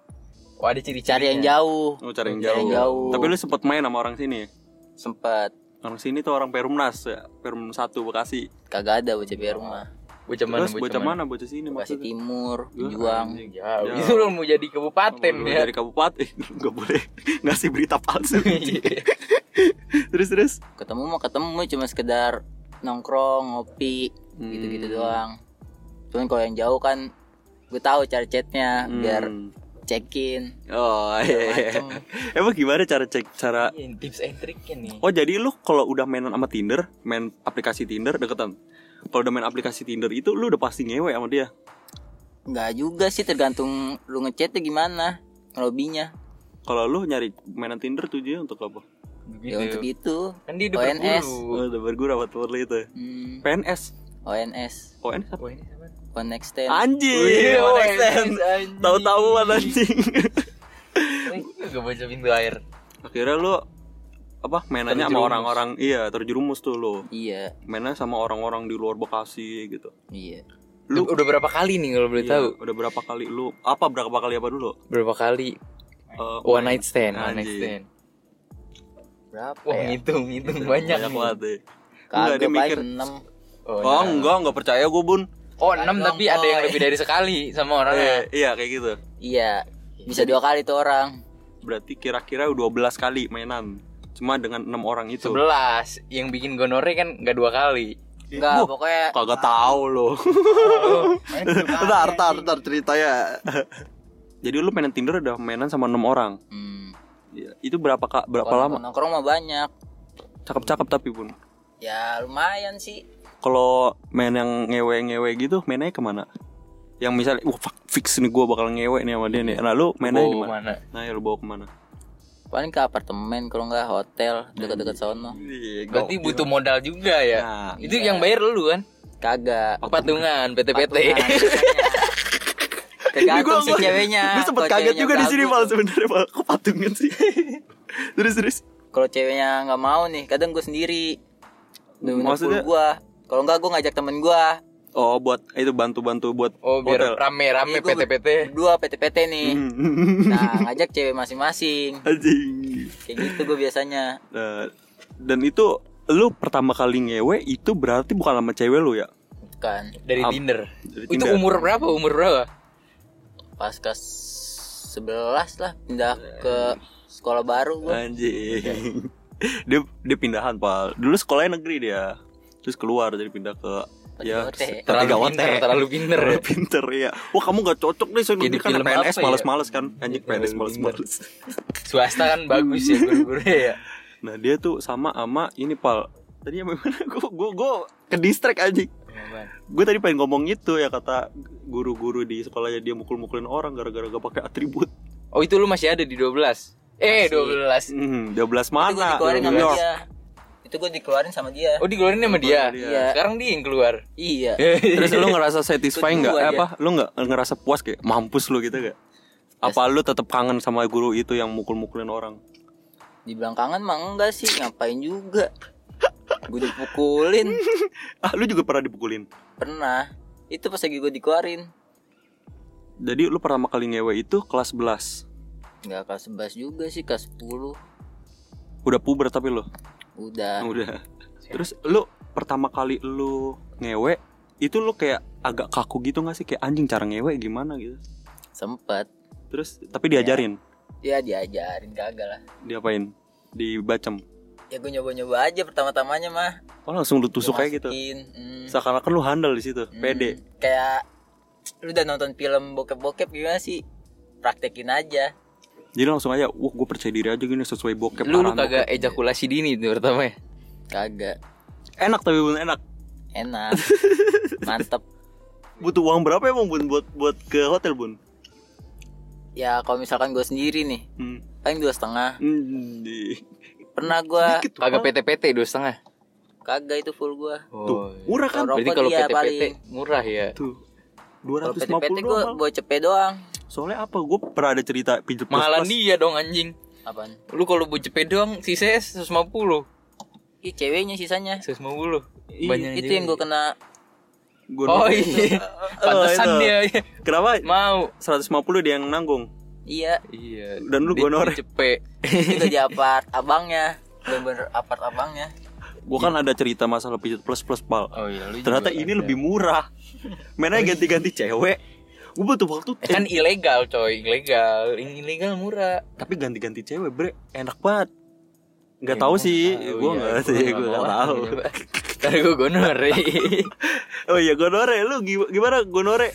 Wah, 0.58 0.74
ada 0.74 0.82
ciri-ciri. 0.82 1.06
Cari 1.06 1.24
yang 1.30 1.40
jauh 1.40 1.94
Oh, 1.98 2.10
cari 2.10 2.34
yang 2.34 2.42
Cari 2.42 2.50
jauh. 2.50 2.58
yang 2.60 2.70
jauh. 2.74 3.06
Tapi 3.10 3.24
lu 3.26 3.36
sempet 3.36 3.62
main 3.62 3.78
sama 3.78 3.98
orang 3.98 4.14
sini 4.14 4.42
ya? 4.42 4.46
Sempet 4.94 5.50
Orang 5.78 6.02
sini 6.02 6.18
tuh 6.18 6.34
orang 6.34 6.50
Perumnas 6.50 7.06
ya, 7.06 7.30
Perum 7.38 7.70
1 7.70 7.78
Bekasi. 8.02 8.50
Kagak 8.66 9.06
ada 9.06 9.14
bocah 9.14 9.38
biar 9.38 9.54
rumah 9.54 9.86
Bocah 10.26 10.44
mana 10.44 10.66
Terus 10.66 10.74
bocah 10.74 10.98
mana? 11.00 11.22
Bocah 11.22 11.46
sini 11.46 11.70
Bekasi 11.70 11.94
maksudnya. 11.94 12.04
Timur 12.10 12.58
Juang. 12.74 13.28
Jauh. 13.38 13.94
Itu 13.94 14.12
lu 14.12 14.26
mau 14.28 14.42
jadi 14.42 14.66
kabupaten 14.66 15.32
Lu 15.32 15.46
ya. 15.46 15.62
Dari 15.62 15.70
kabupaten 15.70 16.26
Gak 16.60 16.72
boleh 16.74 17.02
ngasih 17.40 17.68
berita 17.70 17.96
palsu 17.96 18.42
Iya. 18.50 19.06
Terus 20.10 20.28
terus 20.28 20.52
Ketemu 20.74 21.06
mah 21.06 21.22
ketemu 21.22 21.46
cuma 21.68 21.86
sekedar 21.86 22.42
Nongkrong, 22.80 23.54
ngopi 23.54 24.10
Hmm. 24.34 24.50
Gitu-gitu 24.50 24.94
doang 24.94 25.38
Cuman 26.10 26.26
kalau 26.26 26.42
yang 26.42 26.54
jauh 26.54 26.78
kan 26.78 27.10
Gue 27.68 27.78
tahu 27.78 28.04
cara 28.04 28.24
chatnya 28.24 28.68
Biar 28.88 29.24
Hmm. 29.24 29.52
cekin 29.84 30.52
Oh 30.68 31.16
iya. 31.18 31.48
macem 31.48 31.84
Emang 32.36 32.52
gimana 32.52 32.84
cara 32.84 33.04
cek 33.04 33.24
cara 33.32 33.72
Iya, 33.72 33.88
tips 33.94 34.20
and 34.20 34.36
triknya 34.36 34.74
nih. 34.78 34.92
Oh 34.98 35.08
jadi 35.08 35.36
lu 35.36 35.48
kalau 35.58 35.84
udah 35.84 36.04
mainan 36.04 36.28
sama 36.28 36.44
Tinder, 36.44 36.92
main 37.02 37.32
aplikasi 37.42 37.84
Tinder 37.84 38.14
deketan. 38.14 38.52
Kalau 39.06 39.20
udah 39.20 39.30
main 39.30 39.44
aplikasi 39.44 39.82
Tinder 39.82 40.08
itu 40.10 40.30
lu 40.30 40.48
udah 40.48 40.58
pasti 40.58 40.84
ngewe 40.84 41.08
sama 41.10 41.26
dia. 41.26 41.48
nggak 42.44 42.70
juga 42.74 43.06
sih 43.08 43.22
tergantung 43.22 43.68
lu 44.04 44.18
ngechatnya 44.22 44.56
gimana 44.58 45.20
lobbynya 45.52 46.12
Kalau 46.62 46.84
lu 46.84 47.04
nyari 47.04 47.28
mainan 47.46 47.76
Tinder 47.76 48.04
tujuannya 48.04 48.40
untuk 48.42 48.60
apa? 48.62 48.80
Gitu. 49.38 49.44
ya 49.46 49.56
untuk 49.58 49.80
itu 49.82 50.16
Kan 50.42 50.56
dia 50.56 50.68
udah 50.68 50.80
ONS. 50.82 51.24
berburu. 51.24 51.52
Oh, 51.54 51.64
udah 51.66 51.80
berguna 51.82 52.12
buat 52.14 52.28
perlu 52.30 52.56
itu. 52.56 52.76
hmm, 52.88 53.40
PNS. 53.40 53.82
ONS 54.20 54.74
ONS 55.00 55.26
apa? 55.30 55.40
Wah, 55.42 55.52
one 56.18 56.30
extend 56.32 56.66
Anjing. 56.68 57.22
Wih, 57.22 57.54
Oh, 57.56 57.72
ONS, 57.72 57.82
extend. 57.84 58.32
anjing. 58.34 58.68
Tahu-tahu 58.78 59.26
anjing. 59.40 59.96
Gak 61.60 61.78
baca 61.78 62.04
pintu 62.04 62.28
air. 62.28 62.54
Akhirnya 63.00 63.36
lu 63.36 63.54
apa 64.38 64.62
mainannya 64.68 65.02
sama 65.04 65.18
orang-orang 65.20 65.68
iya 65.76 66.06
terjerumus 66.08 66.58
tuh 66.60 66.72
lu 66.72 67.02
iya 67.10 67.58
mainnya 67.64 67.90
sama 67.92 68.14
orang-orang 68.16 68.64
di 68.64 68.74
luar 68.74 68.94
Bekasi 68.94 69.66
gitu 69.66 69.90
iya 70.08 70.46
Lu- 70.86 71.04
udah 71.04 71.24
berapa 71.26 71.44
kali 71.44 71.74
nih 71.76 71.90
kalau 71.92 72.06
boleh 72.06 72.22
Iya, 72.22 72.32
tahu? 72.32 72.46
udah 72.56 72.74
berapa 72.76 73.00
kali 73.02 73.26
lu 73.26 73.50
apa 73.60 73.84
berapa 73.84 74.14
kali 74.16 74.34
apa 74.34 74.48
dulu 74.48 74.78
Berapa 74.86 75.10
kali 75.12 75.58
Eh, 76.08 76.38
one 76.44 76.64
night 76.64 76.82
stand, 76.82 77.14
one 77.14 77.34
night 77.34 77.50
stand. 77.50 77.84
berapa 79.28 79.58
Wah, 79.60 79.74
ya 79.74 79.82
ngitung, 79.88 80.22
ngitung 80.24 80.58
banyak. 80.70 80.96
banyak 80.96 81.10
banget 81.12 81.36
deh 81.36 81.58
Enggak, 81.58 82.06
kagak 82.08 82.38
dia 82.38 82.48
mikir. 82.48 82.78
enam 82.80 83.10
Oh, 83.60 83.74
oh 83.74 83.82
nah. 83.82 84.02
enggak 84.06 84.34
enggak 84.38 84.56
percaya 84.56 84.84
gue 84.86 85.02
bun 85.02 85.22
Oh, 85.58 85.74
6 85.74 85.82
Dong, 85.82 85.98
tapi 86.00 86.30
ada 86.30 86.46
yang 86.46 86.62
lebih 86.62 86.78
dari 86.78 86.94
sekali 86.94 87.38
sama 87.50 87.82
orangnya. 87.82 88.30
Eh, 88.30 88.46
iya 88.46 88.54
kayak 88.54 88.70
gitu. 88.70 88.92
Iya 89.18 89.52
bisa 89.98 90.22
dua 90.22 90.38
kali 90.38 90.62
tuh 90.62 90.78
orang. 90.78 91.20
Berarti 91.60 91.98
kira-kira 91.98 92.46
12 92.46 92.62
kali 92.94 93.26
mainan. 93.26 93.82
Cuma 94.14 94.38
dengan 94.38 94.62
enam 94.62 94.86
orang 94.86 95.10
itu. 95.10 95.28
11 95.28 96.06
yang 96.08 96.30
bikin 96.30 96.54
gonore 96.54 96.94
kan 96.94 97.18
nggak 97.18 97.34
dua 97.34 97.50
kali. 97.50 97.98
Enggak, 98.28 98.60
Wah, 98.60 98.68
pokoknya 98.68 99.04
kagak 99.10 99.40
tahu 99.40 99.80
lo. 99.88 100.08
Main 101.32 101.44
tujuh 101.44 101.64
kali, 101.64 101.88
tar 101.88 102.08
tar 102.12 102.28
anjing. 102.30 102.44
tar 102.44 102.58
ceritanya. 102.60 103.12
Jadi 104.44 104.56
lu 104.60 104.70
mainan 104.70 104.94
Tinder 104.94 105.18
udah 105.18 105.34
mainan 105.34 105.66
sama 105.66 105.90
enam 105.90 106.06
orang? 106.06 106.38
Hmm, 106.46 106.94
Iya, 107.34 107.56
itu 107.60 107.76
berapa 107.76 108.00
kak 108.00 108.30
berapa 108.30 108.46
kalau 108.46 108.62
lama? 108.68 108.76
nongkrong 108.78 109.10
mah 109.10 109.24
banyak. 109.26 109.68
Cakep-cakep 110.46 110.86
tapi 110.86 111.10
pun 111.10 111.28
ya 111.78 112.18
lumayan 112.18 112.74
sih 112.74 113.06
kalau 113.38 113.94
main 114.10 114.34
yang 114.34 114.66
ngewe-ngewe 114.66 115.30
gitu 115.38 115.62
mainnya 115.64 115.90
ke 115.90 115.98
mana 115.98 116.26
yang 116.98 117.14
misalnya 117.14 117.46
wah 117.46 117.54
fuck, 117.54 117.74
fix 117.86 118.18
nih 118.18 118.26
gue 118.26 118.44
bakal 118.44 118.66
ngewe 118.68 119.06
nih 119.06 119.14
sama 119.14 119.26
dia 119.30 119.42
nih 119.42 119.56
nah 119.58 119.72
lu 119.72 119.94
mainnya 119.96 120.26
gimana 120.26 120.50
mana? 120.50 120.72
nah 120.90 121.00
ya 121.06 121.14
lu 121.14 121.22
bawa 121.22 121.36
ke 121.38 121.46
mana 121.46 121.66
paling 122.48 122.72
ke 122.72 122.80
apartemen 122.80 123.46
kalau 123.46 123.68
nggak 123.68 123.86
hotel 123.86 124.48
dekat-dekat 124.56 124.96
sono 124.96 125.36
Iya, 125.36 125.84
Berarti 125.84 126.16
butuh 126.16 126.48
modal 126.48 126.80
juga 126.80 127.20
ya. 127.20 127.44
Nah, 127.44 127.72
Itu 127.76 128.00
iya. 128.00 128.08
yang 128.08 128.24
bayar 128.24 128.40
lu 128.40 128.72
kan? 128.72 128.88
kagak 129.20 129.76
Patungan, 129.84 130.56
PT-PT. 130.56 130.96
Tergantung 133.12 133.60
si 133.66 133.72
ceweknya 133.74 134.24
Gue 134.38 134.44
sempet 134.46 134.62
kaget 134.64 134.94
ceweknya 134.94 135.02
juga 135.02 135.14
di 135.18 135.26
sini 135.26 135.44
mal 135.44 135.62
sebenarnya 135.66 136.06
mal 136.08 136.24
kok 136.24 136.44
patungan 136.46 136.92
sih. 136.94 137.10
terus 138.16 138.32
terus. 138.36 138.56
kalau 138.88 139.04
ceweknya 139.10 139.68
nggak 139.68 139.80
mau 139.80 140.08
nih 140.08 140.24
kadang 140.24 140.56
gue 140.56 140.64
sendiri 140.64 141.20
Maksudnya- 142.00 142.62
gua 142.62 142.96
kalau 143.28 143.44
nggak 143.44 143.58
gue 143.58 143.70
ngajak 143.70 143.92
temen 143.92 144.18
gua 144.18 144.58
Oh 144.90 145.16
buat 145.16 145.44
itu 145.52 145.68
bantu-bantu 145.70 146.32
buat 146.32 146.56
Oh, 146.58 146.80
biar 146.80 146.98
hotel. 146.98 147.14
rame-rame 147.14 147.78
gua 147.78 147.92
PT-PT. 147.94 148.26
berdua 148.48 148.72
PT-PT 148.76 149.16
nih 149.26 149.50
Hmm. 149.52 150.26
nah 150.26 150.64
ngajak 150.64 150.88
cewek 150.90 151.12
masing-masing 151.12 152.00
Anjing. 152.00 152.88
kayak 153.04 153.16
gitu 153.20 153.40
gue 153.44 153.58
biasanya 153.58 154.16
Nah, 154.28 154.66
dan 155.14 155.38
itu 155.40 155.78
lu 156.08 156.32
pertama 156.32 156.72
kali 156.72 157.04
ngewe 157.04 157.36
itu 157.38 157.70
berarti 157.72 158.12
bukan 158.12 158.32
sama 158.34 158.52
cewek 158.52 158.80
lu 158.80 158.96
ya? 158.96 159.06
kan 159.58 159.92
Dari 160.00 160.22
Am- 160.22 160.30
Tinder. 160.30 160.64
dari 160.82 161.04
Itu 161.04 161.20
Tinder. 161.20 161.36
umur 161.36 161.58
berapa? 161.58 161.84
Umur 161.84 162.10
berapa? 162.10 162.42
pas 163.54 163.74
kelas 163.74 164.00
11 164.88 165.04
lah 165.58 165.72
pindah 165.80 166.14
ke 166.38 166.56
sekolah 167.08 167.42
baru 167.42 167.76
gue 167.78 167.92
Anjing. 167.92 168.64
dia 169.64 169.78
dia 170.00 170.16
pindahan 170.16 170.56
pal. 170.56 170.94
Dulu 170.94 171.14
sekolahnya 171.14 171.54
negeri 171.54 171.76
dia. 171.84 172.16
Terus 172.68 172.76
keluar 172.76 173.16
jadi 173.16 173.32
pindah 173.32 173.56
ke 173.56 173.72
ya 174.20 174.44
Patigaote. 174.44 174.84
Terlalu 174.84 175.14
pinter, 175.32 175.48
terlalu 175.56 175.86
pinter 175.88 176.18
ya. 176.20 176.20
Terlalu 176.20 176.40
pinter 176.44 176.84
ya. 176.92 177.10
Wah 177.32 177.42
kamu 177.48 177.58
gak 177.64 177.78
cocok 177.80 178.08
nih 178.12 178.22
soalnya 178.28 178.60
kan 178.60 178.72
PNS 178.84 179.16
ya? 179.16 179.22
males-males 179.24 179.68
kan. 179.72 179.84
Anjing 180.04 180.20
PNS 180.20 180.52
males-males. 180.52 181.12
Swasta 181.88 182.36
kan 182.36 182.44
bagus 182.44 182.84
ya 182.92 183.00
guru-guru 183.00 183.40
ya. 183.40 183.80
Nah 184.18 184.34
dia 184.36 184.60
tuh 184.60 184.84
sama 184.84 185.14
ama 185.16 185.48
ini 185.56 185.72
pal. 185.72 186.12
Tadi 186.44 186.60
yang 186.60 186.68
mana? 186.74 186.82
Gue 186.84 187.24
gue 187.24 187.48
gue 187.56 187.70
ke 188.12 188.16
distract 188.20 188.60
anjing. 188.60 188.92
Gue 189.70 189.84
tadi 189.88 189.96
pengen 189.96 190.20
ngomong 190.20 190.44
itu 190.44 190.76
ya 190.76 190.92
kata 190.92 191.32
guru-guru 191.64 192.28
di 192.28 192.44
sekolahnya 192.44 192.84
dia 192.84 192.92
mukul-mukulin 192.92 193.48
orang 193.48 193.72
gara-gara 193.72 194.12
gak 194.12 194.20
pakai 194.20 194.42
atribut. 194.44 194.92
Oh, 195.32 195.40
itu 195.40 195.56
lu 195.56 195.64
masih 195.64 195.96
ada 195.96 196.04
di 196.04 196.18
12. 196.18 196.76
Eh, 196.98 197.30
Masih. 197.30 197.94
12. 197.94 197.94
Hmm, 197.94 198.24
12 198.34 198.34
itu 198.34 198.74
gue 198.74 198.74
mana? 198.74 199.38
New 199.38 199.54
York. 199.54 199.78
Itu 200.68 200.76
gue 200.76 200.90
dikeluarin 200.92 201.32
sama 201.32 201.48
dia 201.48 201.80
Oh, 201.80 201.88
dikeluarin 201.88 202.20
sama 202.20 202.36
dia. 202.36 202.68
Dia. 202.68 202.84
Iya. 202.84 203.04
Sekarang 203.10 203.34
dia 203.34 203.48
yang 203.50 203.64
keluar. 203.64 203.94
iya 204.14 204.52
Terus 205.00 205.10
lu 205.10 205.26
ngerasa 205.26 205.64
satisfying 205.64 206.22
nggak? 206.22 206.34
Eh, 206.34 206.46
apa? 206.52 206.66
Lu 206.76 206.92
nggak 206.92 207.16
ngerasa 207.16 207.56
puas 207.56 207.80
kayak 207.80 207.98
mampus 208.00 208.46
lu 208.48 208.60
gitu 208.60 208.76
gak? 208.76 208.96
Apa 209.58 209.88
lu 209.88 210.00
tetap 210.00 210.28
kangen 210.28 210.60
sama 210.60 210.84
guru 210.84 211.10
itu 211.10 211.32
yang 211.32 211.48
mukul-mukulin 211.48 212.06
orang? 212.06 212.36
dibilang 213.24 213.52
kangen 213.52 213.84
mah 213.84 214.00
enggak 214.00 214.32
sih 214.32 214.48
ngapain 214.56 214.96
juga 214.96 215.52
gue 216.48 216.60
dipukulin 216.62 217.52
Ah, 218.24 218.32
lu 218.32 218.48
juga 218.48 218.64
pernah 218.64 218.80
dipukulin. 218.80 219.28
pernah 219.52 220.08
itu 220.48 220.64
pas 220.64 220.80
lagi 220.80 220.96
gue 220.96 221.12
dikeluarin 221.12 221.68
Jadi 222.96 223.28
lu 223.28 223.36
pertama 223.36 223.68
kali 223.68 223.92
ngewe 223.92 224.16
itu 224.16 224.40
kelas 224.40 224.72
11. 224.72 225.28
nggak 225.84 226.02
kelas 226.08 226.22
11 226.26 226.56
juga 226.56 226.84
sih 226.88 227.04
kelas 227.04 227.28
10 227.36 227.76
Udah 228.82 228.96
puber 228.96 229.28
tapi 229.28 229.52
lu. 229.52 229.60
Udah 230.18 230.66
Udah. 230.66 230.98
Terus 231.40 231.72
lu 231.82 232.04
pertama 232.30 232.68
kali 232.68 232.98
lu 232.98 233.54
ngewe 233.78 234.18
itu 234.58 234.76
lu 234.76 234.92
kayak 234.92 235.22
agak 235.40 235.70
kaku 235.70 236.02
gitu 236.02 236.20
gak 236.20 236.34
sih 236.34 236.44
kayak 236.44 236.60
anjing 236.60 236.84
cara 236.84 237.02
ngewe 237.02 237.32
gimana 237.34 237.78
gitu. 237.78 237.94
sempet 238.50 239.06
Terus 239.48 239.78
tapi 239.88 240.10
diajarin, 240.10 240.58
ya 241.00 241.18
diajarin 241.18 241.94
kagak 241.94 242.26
lah 242.28 242.40
diapain? 242.62 243.14
Dibacem. 243.48 244.20
ya 244.68 244.76
gue 244.76 244.90
nyoba-nyoba 244.90 245.48
aja 245.48 245.64
pertama-tamanya 245.64 246.28
mah 246.28 246.52
Oh 246.84 246.92
langsung 246.92 247.16
lu 247.16 247.28
tusuk 247.28 247.56
kayak 247.56 247.80
gitu. 247.80 247.88
hmm. 247.88 248.68
Seakan-akan 248.68 249.08
lu 249.08 249.22
handal 249.22 249.52
di 249.52 249.62
situ, 249.62 249.86
Hmm, 249.86 249.96
pede. 249.96 250.36
kayak 250.58 251.08
lu 251.80 251.88
udah 251.88 252.04
nonton 252.04 252.34
film 252.34 252.74
bokep-bokep 252.74 253.30
gimana 253.30 253.56
sih 253.56 253.80
praktekin 254.38 254.88
aja 254.88 255.32
Jadi 255.98 256.06
langsung 256.06 256.30
aja, 256.30 256.46
wah 256.46 256.70
gue 256.70 256.86
percaya 256.86 257.10
diri 257.10 257.26
aja 257.26 257.40
gini 257.40 257.58
sesuai 257.60 257.92
bokep. 257.92 258.22
Lu 258.22 258.38
lu 258.38 258.54
kagak 258.54 258.86
bokep." 258.86 258.94
ejakulasi 258.94 259.44
dini 259.44 259.74
tuh 259.74 259.90
pertama 259.92 260.20
ya. 260.22 260.34
kagak 260.86 261.42
Enak 261.96 262.22
tapi 262.22 262.38
bun 262.38 262.54
enak. 262.54 262.78
enak 263.30 263.74
mantep 264.64 265.02
Butuh 265.76 266.00
uang 266.00 266.22
berapa 266.22 266.42
emang 266.44 266.66
bun 266.66 266.86
buat 266.86 267.02
buat 267.12 267.34
ke 267.44 267.60
hotel 267.64 267.92
bun? 267.92 268.12
ya 269.52 269.82
kalau 269.82 269.98
misalkan 269.98 270.30
gue 270.30 270.40
sendiri 270.40 270.80
nih 270.82 271.02
Hmm. 271.12 271.42
paling 271.60 271.78
dua 271.78 271.90
setengah 271.90 272.38
Hmm, 272.38 273.02
di- 273.02 273.42
pernah 273.90 274.22
gue 274.22 274.70
Kagak 274.70 275.02
Bang. 275.02 275.10
PT-PT 275.18 275.50
dua 275.52 275.66
setengah. 275.66 275.98
kagak 276.60 277.00
itu 277.00 277.10
full 277.10 277.34
gue 277.34 277.58
Tuh, 277.66 278.14
murah 278.24 278.46
kan? 278.46 278.62
Berarti 278.64 278.90
kalau 278.92 279.10
PT-PT 279.10 279.34
paling. 279.34 279.72
murah 279.88 280.22
ya. 280.22 280.46
Tuh. 280.52 280.78
kalau 281.40 281.74
250 281.74 281.90
PT-PT 281.90 282.16
gue 282.16 282.22
doang. 282.24 282.44
Bang. 282.44 282.56
bawa 282.56 282.70
cepet 282.70 282.98
doang 283.00 283.34
Soalnya 283.68 284.02
apa? 284.02 284.18
Gue 284.18 284.38
pernah 284.50 284.72
ada 284.72 284.82
cerita 284.82 285.20
plus 285.20 285.44
Mahalan 285.46 285.84
plus. 285.84 285.90
dia 285.90 286.14
dong 286.16 286.34
anjing. 286.34 286.72
apaan 287.00 287.32
Lu 287.48 287.64
kalau 287.64 287.84
buat 287.84 288.00
cepet 288.00 288.26
doang 288.26 288.58
sisanya 288.58 289.00
150. 289.00 289.24
Ih 290.60 290.72
ceweknya 290.72 291.14
sisanya 291.14 291.54
150. 291.58 291.78
Iya, 292.50 292.66
Banyak 292.66 292.92
itu 292.96 293.10
yang 293.10 293.24
gue 293.24 293.38
kena 293.38 293.76
Gua 294.68 294.84
Oh 294.84 295.08
iya. 295.08 295.56
Oh, 295.96 296.12
Pantesan 296.20 296.46
itu. 296.46 296.56
dia 296.58 296.76
Kenapa? 297.22 297.56
mau. 297.62 298.12
150 298.18 298.52
dia 298.82 298.96
yang 298.96 299.06
nanggung. 299.06 299.48
iya 299.82 300.20
Iya. 300.28 300.80
Dan 300.82 301.04
lu 301.04 301.14
gonore. 301.14 301.52
dia 301.52 301.60
Cepet. 301.60 301.98
itu 302.24 302.66
di 302.66 302.76
apart 302.76 303.24
abangnya 303.30 303.96
bener-bener 304.20 304.68
apart 304.70 305.00
abangnya 305.02 305.48
Gue 306.04 306.16
kan 306.18 306.32
ada 306.34 306.52
cerita 306.52 306.84
masalah 306.84 307.16
pijet 307.16 307.40
plus 307.40 307.60
plus 307.60 307.80
pal. 307.80 308.08
Oh 308.10 308.28
iya, 308.28 308.48
lu 308.48 308.60
Ternyata 308.60 308.88
ini 308.88 309.08
ada. 309.08 309.20
lebih 309.20 309.36
murah. 309.36 309.92
Mainnya 310.56 310.80
ganti-ganti 310.86 311.28
cewek. 311.30 311.76
Gue 312.38 312.46
butuh 312.46 312.70
waktu. 312.70 312.92
Eh, 312.96 313.10
kan 313.10 313.26
ilegal 313.26 313.90
coy, 313.90 314.22
ilegal. 314.22 314.94
Ilegal 314.94 315.58
murah. 315.58 316.06
tapi 316.14 316.34
ganti-ganti 316.34 316.80
cewek 316.80 317.10
bre 317.10 317.30
enak 317.50 317.74
banget 317.76 318.14
nggak 318.98 319.14
Ya, 319.14 319.20
tahu 319.20 319.30
gua 319.32 319.38
sih 319.40 319.60
gue 319.74 319.98
ya. 320.04 320.14
nggak 320.16 320.42
sih 320.44 320.58
gue 320.68 320.86
nggak 320.88 321.06
tahu 321.08 321.36
Ntar 322.18 322.32
gue 322.36 322.54
gonore. 322.56 323.10
oh 324.30 324.38
iya 324.38 324.54
gonore 324.54 324.96
lu 325.02 325.18
gi- 325.20 325.46
gimana 325.48 325.82
gonore 325.84 326.34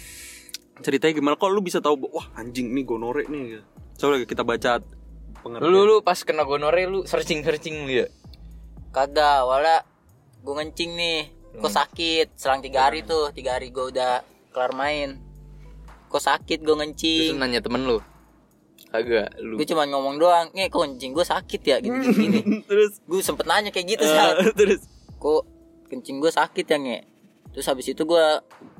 ceritanya 0.79 1.11
gimana 1.13 1.35
kok 1.35 1.47
lu 1.47 1.59
bisa 1.59 1.79
tahu 1.79 2.07
wah 2.09 2.27
anjing 2.33 2.71
nih 2.71 2.83
gonore 2.83 3.23
nih 3.25 3.41
gitu. 3.49 3.63
coba 3.97 4.15
kita 4.21 4.43
baca 4.43 4.71
pengertian 5.37 5.67
Lu 5.69 5.83
lu 5.83 5.95
pas 5.99 6.15
kena 6.17 6.43
gonore 6.43 6.83
lu 6.83 7.03
searching 7.03 7.39
searching 7.41 7.83
lu 7.83 7.91
ya. 7.93 8.07
Kagak, 8.89 9.43
wala 9.43 9.83
gue 10.37 10.53
ngencing 10.53 10.91
nih. 10.93 11.19
Kok 11.53 11.67
sakit, 11.69 12.27
selang 12.33 12.59
tiga 12.59 12.87
hari 12.87 13.01
tuh, 13.01 13.29
tiga 13.29 13.55
hari 13.55 13.69
gue 13.69 13.85
udah 13.89 14.23
kelar 14.49 14.71
main. 14.71 15.19
Kok 16.13 16.21
sakit 16.21 16.59
gue 16.59 16.67
Terus 16.67 16.77
ngencing. 16.77 17.33
lu 17.33 17.41
nanya 17.41 17.59
temen 17.59 17.81
lu. 17.83 17.97
Kagak 18.87 19.33
lu. 19.39 19.57
Gue 19.57 19.65
cuma 19.65 19.83
ngomong 19.83 20.15
doang, 20.15 20.53
nge 20.53 20.69
kok 20.69 20.85
kencing 20.85 21.11
gue 21.11 21.25
sakit 21.25 21.61
ya 21.63 21.75
gini 21.79 21.97
gini. 22.05 22.13
gini. 22.13 22.39
terus 22.63 23.01
gue 23.01 23.17
sempet 23.19 23.43
nanya 23.43 23.73
kayak 23.73 23.87
gitu 23.89 24.03
eh, 24.03 24.13
saat 24.13 24.35
terus 24.59 24.85
kok 25.11 25.49
kencing 25.87 26.21
gue 26.21 26.29
sakit 26.29 26.61
ya 26.63 26.77
nge. 26.77 26.99
Terus 27.49 27.65
habis 27.65 27.85
itu 27.87 28.01
gue 28.03 28.25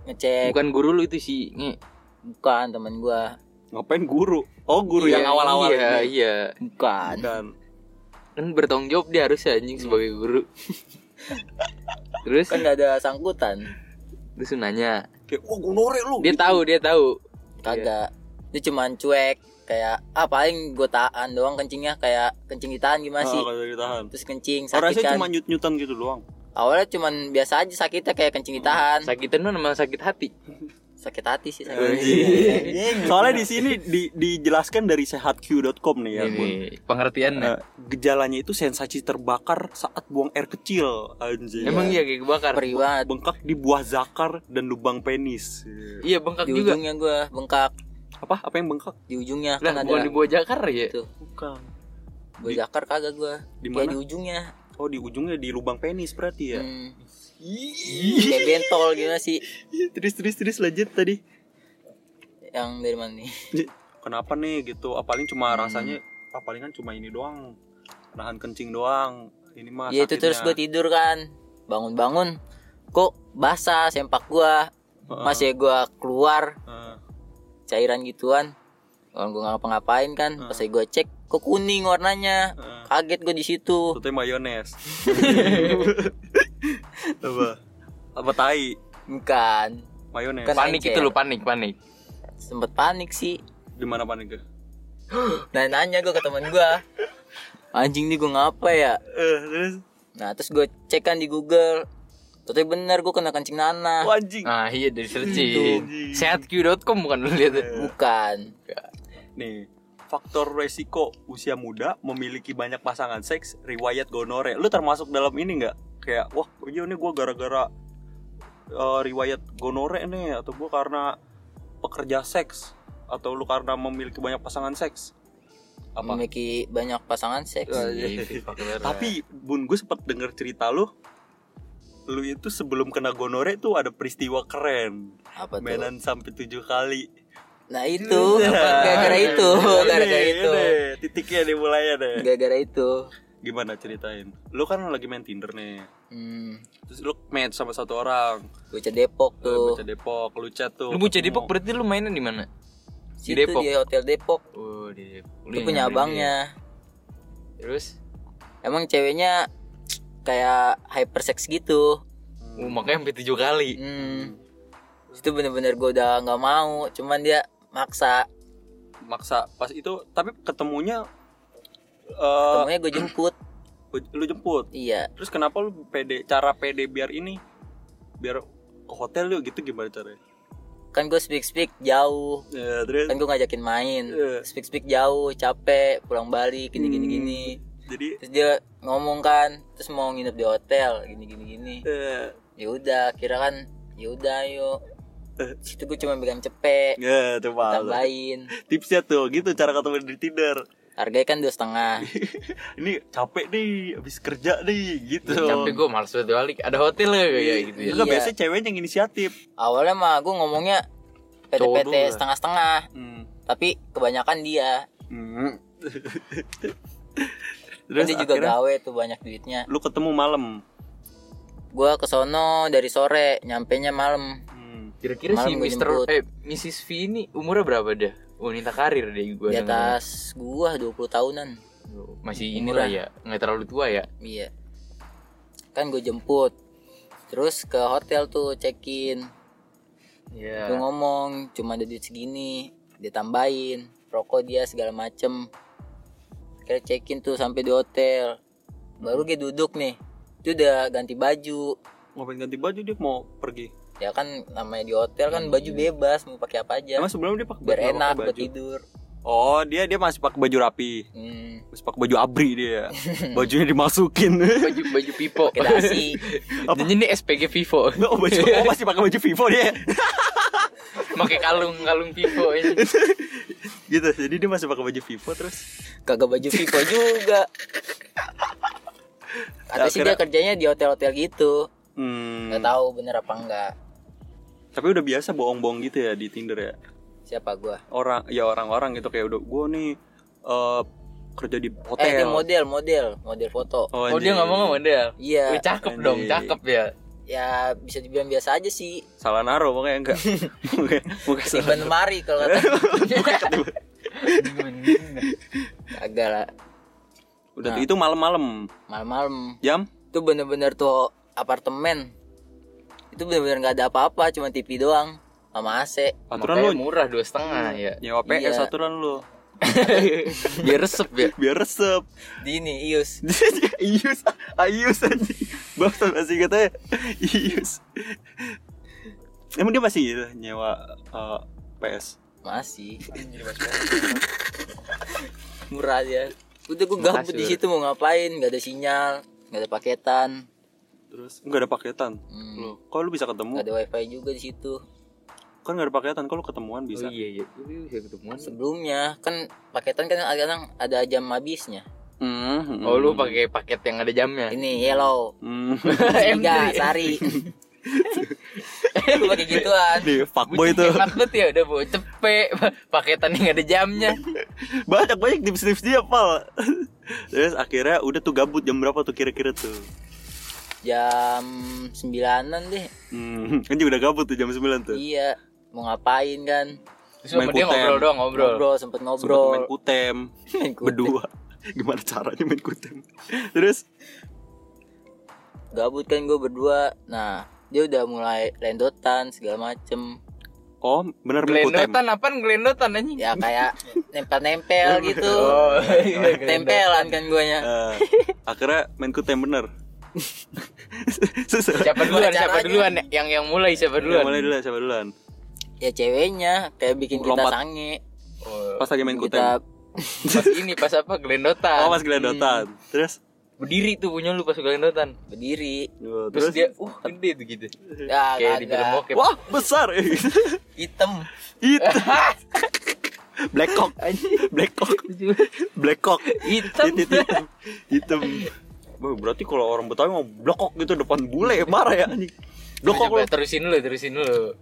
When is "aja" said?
27.66-27.74, 256.82-256.98, 298.58-298.68, 336.04-336.28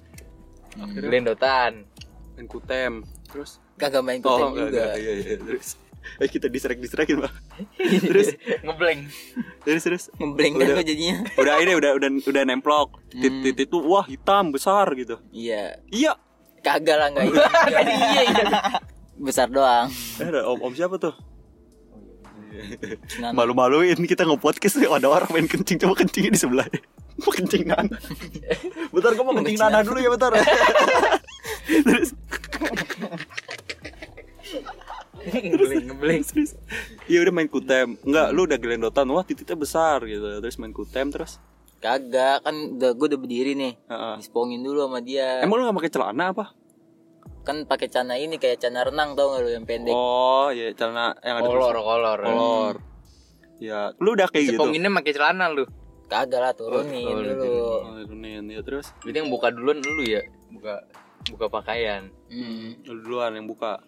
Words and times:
gelendotan 0.97 1.85
Main 2.33 2.47
kutem. 2.47 2.93
Terus 3.29 3.61
Kagak 3.77 4.01
main 4.01 4.21
Oh, 4.21 4.33
kutem 4.33 4.47
enggak, 4.51 4.67
juga. 4.67 4.81
enggak, 4.83 4.93
iya, 4.97 5.13
iya, 5.15 5.35
terus. 5.37 5.67
Eh 6.17 6.25
kita 6.25 6.49
distract-distractin, 6.49 7.21
Pak. 7.21 7.33
terus 8.09 8.33
ngeblank 8.61 9.05
terus 9.61 9.81
terus 9.85 10.03
Ngebleng 10.17 10.57
Udah. 10.57 10.73
kan 10.73 10.81
jadinya. 10.81 11.15
udah 11.37 11.55
ini 11.61 11.73
udah 11.77 11.91
udah 11.93 12.09
udah 12.25 12.43
nemplok. 12.43 12.89
Hmm. 13.09 13.21
Titit 13.21 13.69
itu 13.69 13.77
wah 13.77 14.01
hitam 14.03 14.49
besar 14.49 14.89
gitu. 14.93 15.21
Iya. 15.29 15.77
Iya. 15.87 16.17
Kagak 16.61 16.97
lah 16.97 17.07
enggak 17.09 17.25
iya 17.29 18.21
iya 18.21 18.45
Besar 19.17 19.49
doang. 19.49 19.89
Eh, 20.17 20.25
ada 20.25 20.45
om 20.45 20.57
om 20.61 20.73
siapa 20.73 20.97
tuh? 20.97 21.13
Malu-maluin 23.33 23.97
kita 24.03 24.27
nge-podcast 24.27 24.79
nih, 24.81 24.89
ada 24.91 25.07
orang 25.07 25.29
main 25.31 25.47
kencing 25.47 25.77
coba 25.81 26.03
kencingnya 26.03 26.31
di 26.35 26.39
sebelah. 26.39 26.67
Mau 27.21 27.31
kencing 27.31 27.63
Nana. 27.67 27.97
bentar 28.93 29.11
gua 29.13 29.23
mau 29.29 29.35
kencing 29.39 29.59
Nana 29.59 29.83
dulu 29.85 29.99
ya 30.01 30.09
bentar. 30.09 30.31
terus 31.61 32.09
terus 36.33 36.51
iya 37.05 37.21
udah 37.21 37.29
main 37.29 37.45
kutem 37.45 37.93
enggak 38.01 38.27
lu 38.33 38.49
udah 38.49 38.57
gelendotan 38.57 39.05
wah 39.13 39.21
titiknya 39.21 39.53
besar 39.53 40.01
gitu 40.09 40.41
terus 40.41 40.57
main 40.57 40.73
kutem 40.73 41.13
terus 41.13 41.37
Kagak 41.81 42.45
kan 42.45 42.53
udah 42.77 42.93
gue 42.93 43.07
udah 43.09 43.17
berdiri 43.17 43.57
nih. 43.57 43.73
Heeh. 43.89 44.15
Dispongin 44.21 44.61
dulu 44.61 44.85
sama 44.85 45.01
dia. 45.01 45.41
emang 45.41 45.57
lu 45.57 45.65
gak 45.65 45.77
pakai 45.81 45.89
celana 45.89 46.29
apa 46.29 46.53
kan 47.41 47.65
pakai 47.65 47.89
celana 47.89 48.15
ini 48.15 48.37
kayak 48.37 48.61
celana 48.61 48.85
renang 48.85 49.17
tau 49.17 49.33
gak 49.33 49.41
lu 49.41 49.49
yang 49.49 49.65
pendek. 49.65 49.91
oh 49.91 50.53
ya 50.53 50.69
celana 50.77 51.17
yang 51.25 51.41
ada 51.41 51.47
kolor 51.49 51.75
kolor. 51.75 52.19
Kolor. 52.21 52.75
Ya 53.61 53.93
lu 53.97 54.13
udah 54.13 54.29
kayak 54.29 54.45
gitu? 54.49 54.57
Seponginnya 54.57 54.89
pakai 54.93 55.13
celana 55.13 55.45
lu? 55.49 55.65
Kagak 56.05 56.41
lah 56.43 56.53
turunin 56.53 57.07
Oh, 57.07 57.13
oh, 57.13 57.23
dulu. 57.23 57.65
oh, 57.81 58.03
turunin. 58.03 58.43
Ya 58.45 58.61
terus? 58.61 58.91
Jadi 59.01 59.21
yang 59.21 59.29
buka 59.31 59.47
duluan 59.49 59.79
lu 59.79 60.03
ya? 60.03 60.21
Buka 60.51 60.83
buka 61.29 61.45
pakaian. 61.47 62.09
Hmm. 62.27 62.77
lu 62.83 63.01
duluan 63.05 63.31
yang 63.33 63.45
buka. 63.45 63.79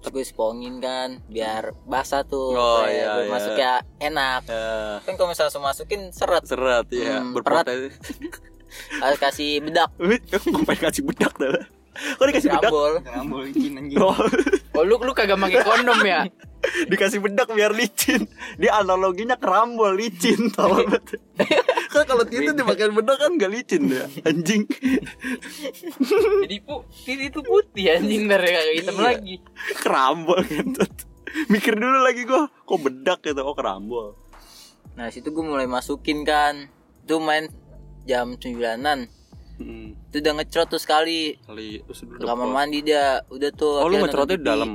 Terus 0.00 0.10
gue 0.10 0.24
spongin 0.24 0.80
kan 0.80 1.20
biar 1.28 1.76
basah 1.84 2.24
tuh. 2.24 2.56
Oh, 2.56 2.80
Kayak 2.82 2.94
iya, 2.96 3.10
iya. 3.20 3.28
Masuknya 3.28 3.72
enak. 4.00 4.40
ya. 4.48 4.64
Kan 5.04 5.12
kalau 5.14 5.28
misalnya 5.28 5.48
langsung 5.52 5.64
masukin 5.66 6.00
seret. 6.10 6.42
Seret 6.48 6.86
ya 6.88 7.20
Hmm, 7.20 7.36
harus 9.02 9.18
kasih 9.18 9.60
bedak. 9.60 9.90
Ngapain 10.48 10.78
kasih 10.80 11.02
bedak 11.04 11.34
dah 11.36 11.79
kok 11.90 12.24
dikasih 12.24 12.50
bedak 12.54 12.70
rambol. 12.70 12.92
Licin 13.44 13.72
anjing. 13.76 13.98
oh, 13.98 14.14
Oh 14.78 14.82
lu 14.86 14.96
lu 14.96 15.12
kagak 15.12 15.36
pakai 15.36 15.60
kondom 15.60 16.00
ya? 16.02 16.24
dikasih 16.92 17.24
bedak 17.24 17.48
biar 17.50 17.72
licin 17.72 18.28
dia 18.60 18.76
analoginya 18.76 19.32
kerambol 19.40 19.96
licin 19.96 20.52
tau 20.52 20.76
banget 20.76 21.16
kan 21.92 22.04
kalau 22.04 22.20
tidur 22.28 22.52
dipakai 22.52 22.92
bedak 22.92 23.16
kan 23.16 23.40
gak 23.40 23.48
licin 23.48 23.88
ya 23.88 24.04
anjing 24.28 24.68
Jadi 26.44 26.56
pu 26.60 26.84
titi 27.00 27.32
itu 27.32 27.40
putih 27.40 27.96
anjing 27.96 28.28
dari 28.28 28.48
kagak 28.52 28.74
hitam 28.76 28.96
Iya. 28.96 29.04
lagi. 29.08 29.34
kerambol 29.80 30.40
gitu 30.44 30.84
mikir 31.48 31.80
dulu 31.80 31.98
lagi 32.04 32.28
gua 32.28 32.44
kok 32.52 32.80
bedak 32.84 33.18
gitu 33.24 33.40
oh 33.40 33.56
kerambol 33.56 34.20
Nah 35.00 35.08
situ 35.08 35.32
gue 35.32 35.40
mulai 35.40 35.64
masukin 35.64 36.26
kan. 36.26 36.68
Itu 37.06 37.22
main 37.22 37.48
jam 38.04 38.36
sembilanan. 38.36 39.08
Hmm. 39.60 40.08
Itu 40.08 40.16
udah 40.18 40.32
ngecrot 40.40 40.68
tuh 40.68 40.80
sekali. 40.80 41.36
kali 41.44 41.84
terus 41.84 42.00
Ke 42.02 42.24
kamar 42.24 42.48
mandi 42.48 42.80
dia. 42.80 43.20
Udah 43.28 43.50
tuh. 43.52 43.78
oh 43.78 43.86
lu 43.86 44.00
ngecrotnya 44.00 44.36
di 44.36 44.46
dalam 44.46 44.70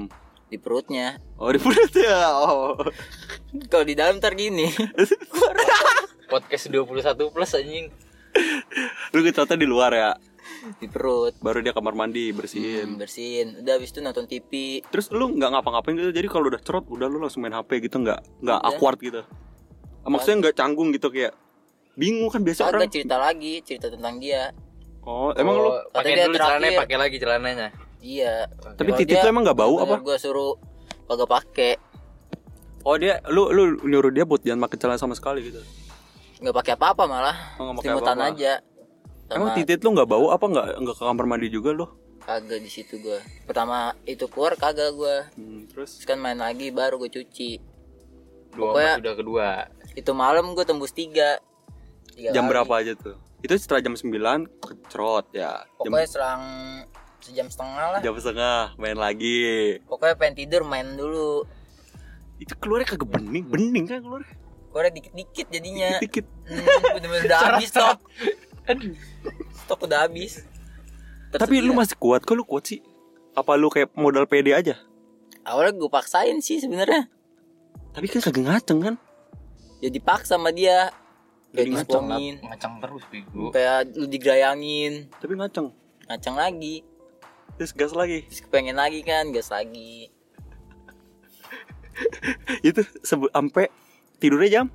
Di 0.46 0.58
perutnya. 0.62 1.18
oh 1.36 1.50
di 1.50 1.58
perut 1.58 1.90
ya 1.92 2.22
oh 2.32 2.78
Kalau 3.72 3.84
di 3.84 3.98
dalam 3.98 4.22
ntar 4.22 4.38
gini. 4.38 4.70
Podcast 6.32 6.70
21 6.70 7.34
plus 7.34 7.52
anjing. 7.54 7.90
lu 9.10 9.20
ngecrotnya 9.22 9.58
di 9.58 9.68
luar 9.68 9.92
ya 9.92 10.12
di 10.78 10.90
perut. 10.90 11.38
baru 11.42 11.62
dia 11.62 11.72
kamar 11.72 11.94
mandi 11.94 12.30
Hmm, 12.30 12.38
bersihin 12.38 12.88
bersihin. 12.98 13.48
Udah 13.62 13.78
habis 13.78 13.94
itu 13.94 14.00
nonton 14.02 14.26
TV. 14.26 14.82
terus 14.90 15.08
lu 15.14 15.30
nggak 15.32 15.52
ngapa-ngapain 15.52 15.94
gitu 15.96 16.12
jadi 16.12 16.28
kalau 16.28 16.50
udah 16.50 16.62
cerot 16.62 16.86
udah 16.90 17.06
lu 17.06 17.22
langsung 17.22 17.46
main 17.46 17.54
HP 17.54 17.86
gitu 17.86 18.02
nggak 18.02 18.20
nggak 18.42 18.60
awkward 18.64 18.98
gitu 18.98 19.22
maksudnya 20.04 20.50
nggak 20.50 20.56
canggung 20.58 20.90
gitu 20.90 21.10
kayak 21.10 21.34
bingung 21.96 22.28
kan 22.28 22.44
biasa 22.44 22.68
Kagak 22.68 22.76
orang 22.76 22.92
cerita 22.92 23.16
lagi, 23.16 23.54
cerita 23.64 23.88
tentang 23.88 24.20
dia. 24.20 24.52
Oh, 25.06 25.30
emang 25.34 25.56
lu 25.56 25.68
Oh, 25.68 25.78
pakai 25.92 26.18
dulu 26.20 26.36
celananya, 26.36 26.78
pakai 26.78 26.98
lagi 26.98 27.18
celananya. 27.18 27.68
iya 28.00 28.50
Tapi 28.74 28.90
titit 28.96 29.18
lu 29.20 29.30
emang 29.30 29.44
nggak 29.44 29.56
bau 29.56 29.76
apa? 29.80 29.98
gue 30.00 30.18
suruh 30.18 30.58
kagak 31.06 31.30
pakai 31.32 31.74
Oh, 32.82 32.96
dia 32.96 33.18
lu 33.28 33.50
lu 33.50 33.64
nyuruh 33.82 34.10
dia 34.10 34.24
buat 34.24 34.42
jangan 34.42 34.62
pakai 34.62 34.78
celana 34.78 34.98
sama 34.98 35.14
sekali 35.14 35.42
gitu. 35.44 35.62
nggak 36.38 36.54
pakai 36.54 36.74
apa-apa 36.74 37.04
malah 37.06 37.38
Oh, 37.56 37.72
apa-apa. 37.72 38.30
aja 38.30 38.54
Emang 39.28 39.50
sama 39.50 39.58
titit 39.58 39.80
lu 39.80 39.90
nggak 39.92 40.06
bau 40.06 40.30
apa 40.30 40.44
nggak 40.44 40.66
nggak 40.80 40.96
ke 40.96 41.04
kamar 41.04 41.26
mandi 41.26 41.48
juga 41.50 41.70
lu? 41.72 41.86
kagak 42.20 42.58
di 42.58 42.68
situ 42.68 42.98
gue 43.00 43.18
pertama 43.46 43.94
itu 44.04 44.26
keluar 44.26 44.54
kagak 44.56 44.90
gue 44.92 45.16
Hmm, 45.34 45.66
terus 45.68 45.94
terus 45.96 46.06
kan 46.06 46.18
main 46.18 46.36
lagi 46.36 46.70
baru 46.70 46.98
gue 46.98 47.10
cuci 47.12 47.62
Dua 48.52 48.72
Pokoknya- 48.72 48.98
udah 48.98 49.14
kedua. 49.16 49.50
itu 49.94 50.12
malam 50.12 50.52
gue 50.52 50.64
tembus 50.64 50.90
tiga 50.90 51.38
Tiga 52.08 52.32
jam 52.32 52.44
kali. 52.44 52.52
berapa 52.52 52.74
aja 52.76 52.94
tuh? 52.96 53.14
Itu 53.46 53.54
setelah 53.56 53.80
jam 53.80 53.94
9 53.94 54.10
kecrot 54.58 55.30
ya. 55.32 55.62
Jam, 55.62 55.86
pokoknya 55.86 56.10
selang 56.10 56.44
sejam 57.22 57.46
setengah 57.46 57.86
lah 57.90 58.00
jam 58.00 58.14
setengah 58.14 58.74
main 58.76 58.94
lagi. 58.96 59.82
pokoknya 59.84 60.14
pengen 60.14 60.36
tidur 60.36 60.62
main 60.62 60.94
dulu 60.94 61.42
Itu 62.36 62.54
keluarnya 62.56 62.86
kagak 62.88 63.10
bening, 63.12 63.46
bening 63.46 63.86
kan 63.86 63.98
keluar. 64.00 64.22
keluar 64.70 64.92
dikit-dikit 64.92 65.50
jadinya 65.50 65.98
Dikit. 65.98 66.22
hmm, 66.22 66.66
bener-bener 66.94 67.26
udah 67.26 67.40
habis 67.50 67.70
stok 67.70 67.98
stok 69.56 69.80
udah 69.88 70.00
habis 70.04 70.46
Terus 71.28 71.42
Tapi 71.42 71.56
lu 71.60 71.74
dia- 71.74 71.80
masih 71.80 71.98
kuat, 71.98 72.22
kok 72.22 72.34
lu 72.34 72.46
kuat 72.46 72.64
sih? 72.66 72.80
Apa 73.34 73.58
lu 73.58 73.68
kayak 73.68 73.90
modal 73.94 74.26
pede 74.26 74.54
aja? 74.54 74.78
awalnya 75.42 75.74
gue 75.74 75.90
paksain 75.90 76.38
sih 76.40 76.58
sebenarnya 76.58 77.10
Tapi 77.90 78.06
kan 78.06 78.22
kagak 78.22 78.44
ngaceng 78.44 78.80
kan? 78.82 78.96
ya 79.80 79.90
dipaksa 79.90 80.38
sama 80.38 80.50
dia 80.50 80.94
kayak 81.56 81.68
ngaceng, 81.68 81.80
dispongin 81.82 82.34
Ngacang 82.42 82.74
terus 82.78 83.04
bego. 83.08 83.46
kayak 83.50 83.78
lu 83.92 84.06
digerayangin 84.06 84.94
Tapi 85.14 85.34
ngaceng. 85.34 85.68
ngacang 86.06 86.36
lagi 86.36 86.76
Terus 87.56 87.72
gas 87.72 87.92
lagi. 87.92 88.20
terus 88.26 88.42
kepengen 88.42 88.76
lagi 88.76 89.00
kan 89.02 89.32
gas 89.32 89.48
lagi 89.48 90.12
Itu 92.62 92.84
sebe- 93.02 93.32
sampai 93.32 93.72
tidurnya 94.18 94.50
jam 94.54 94.68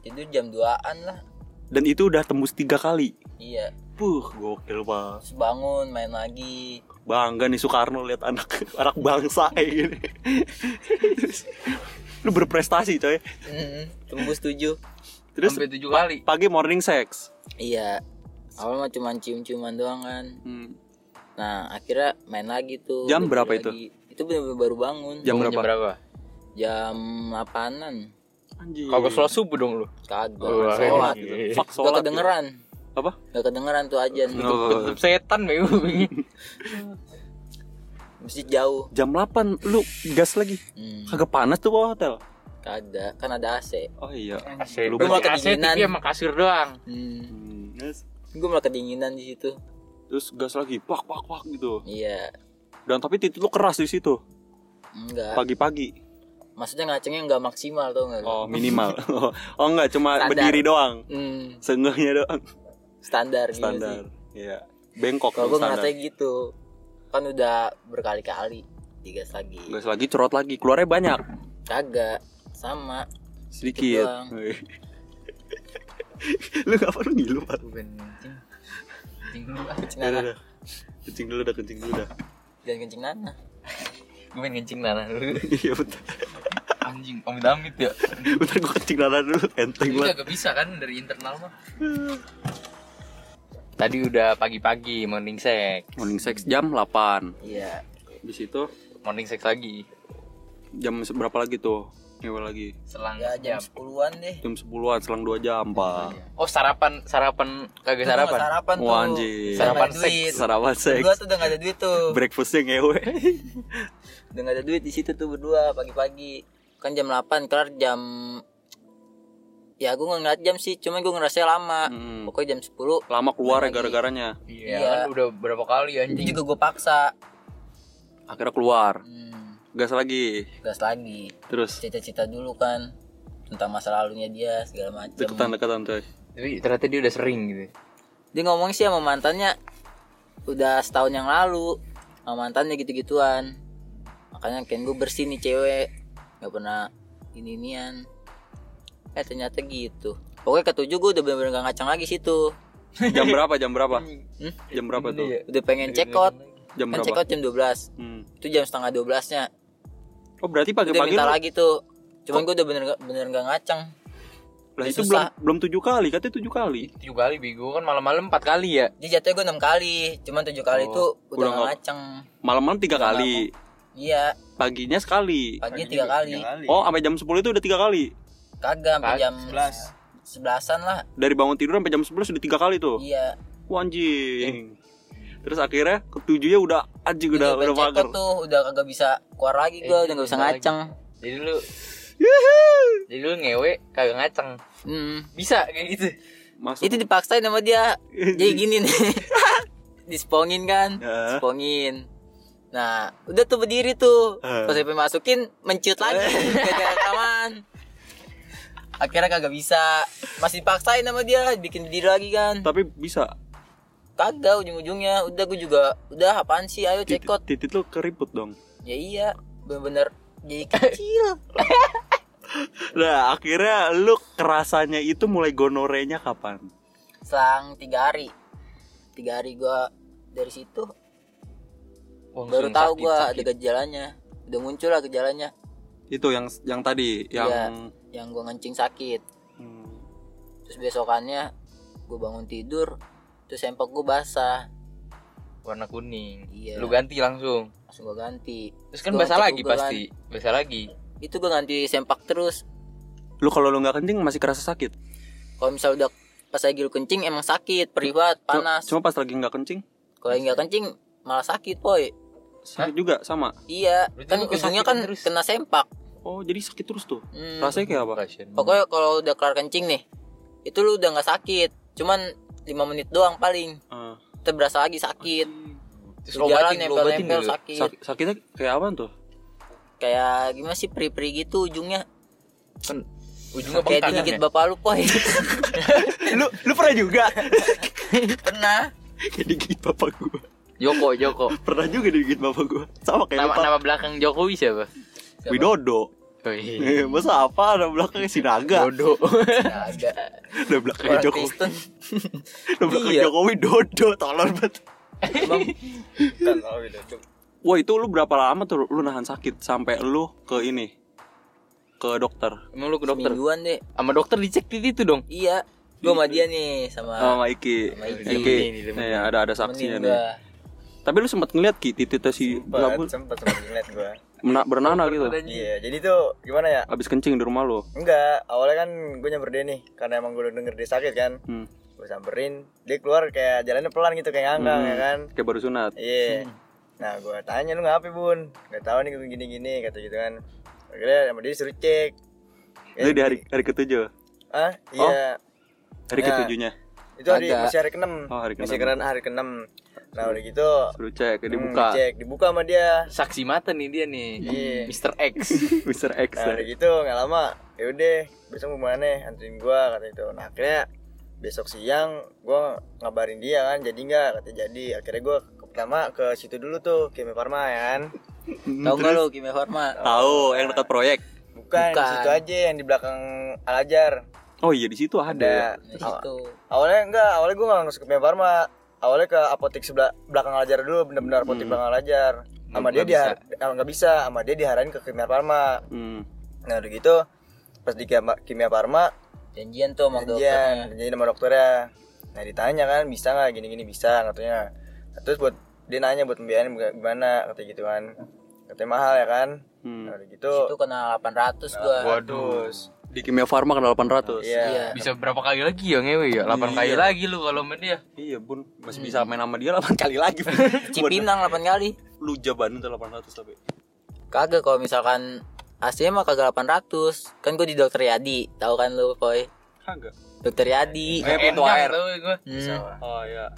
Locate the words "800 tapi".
412.88-413.54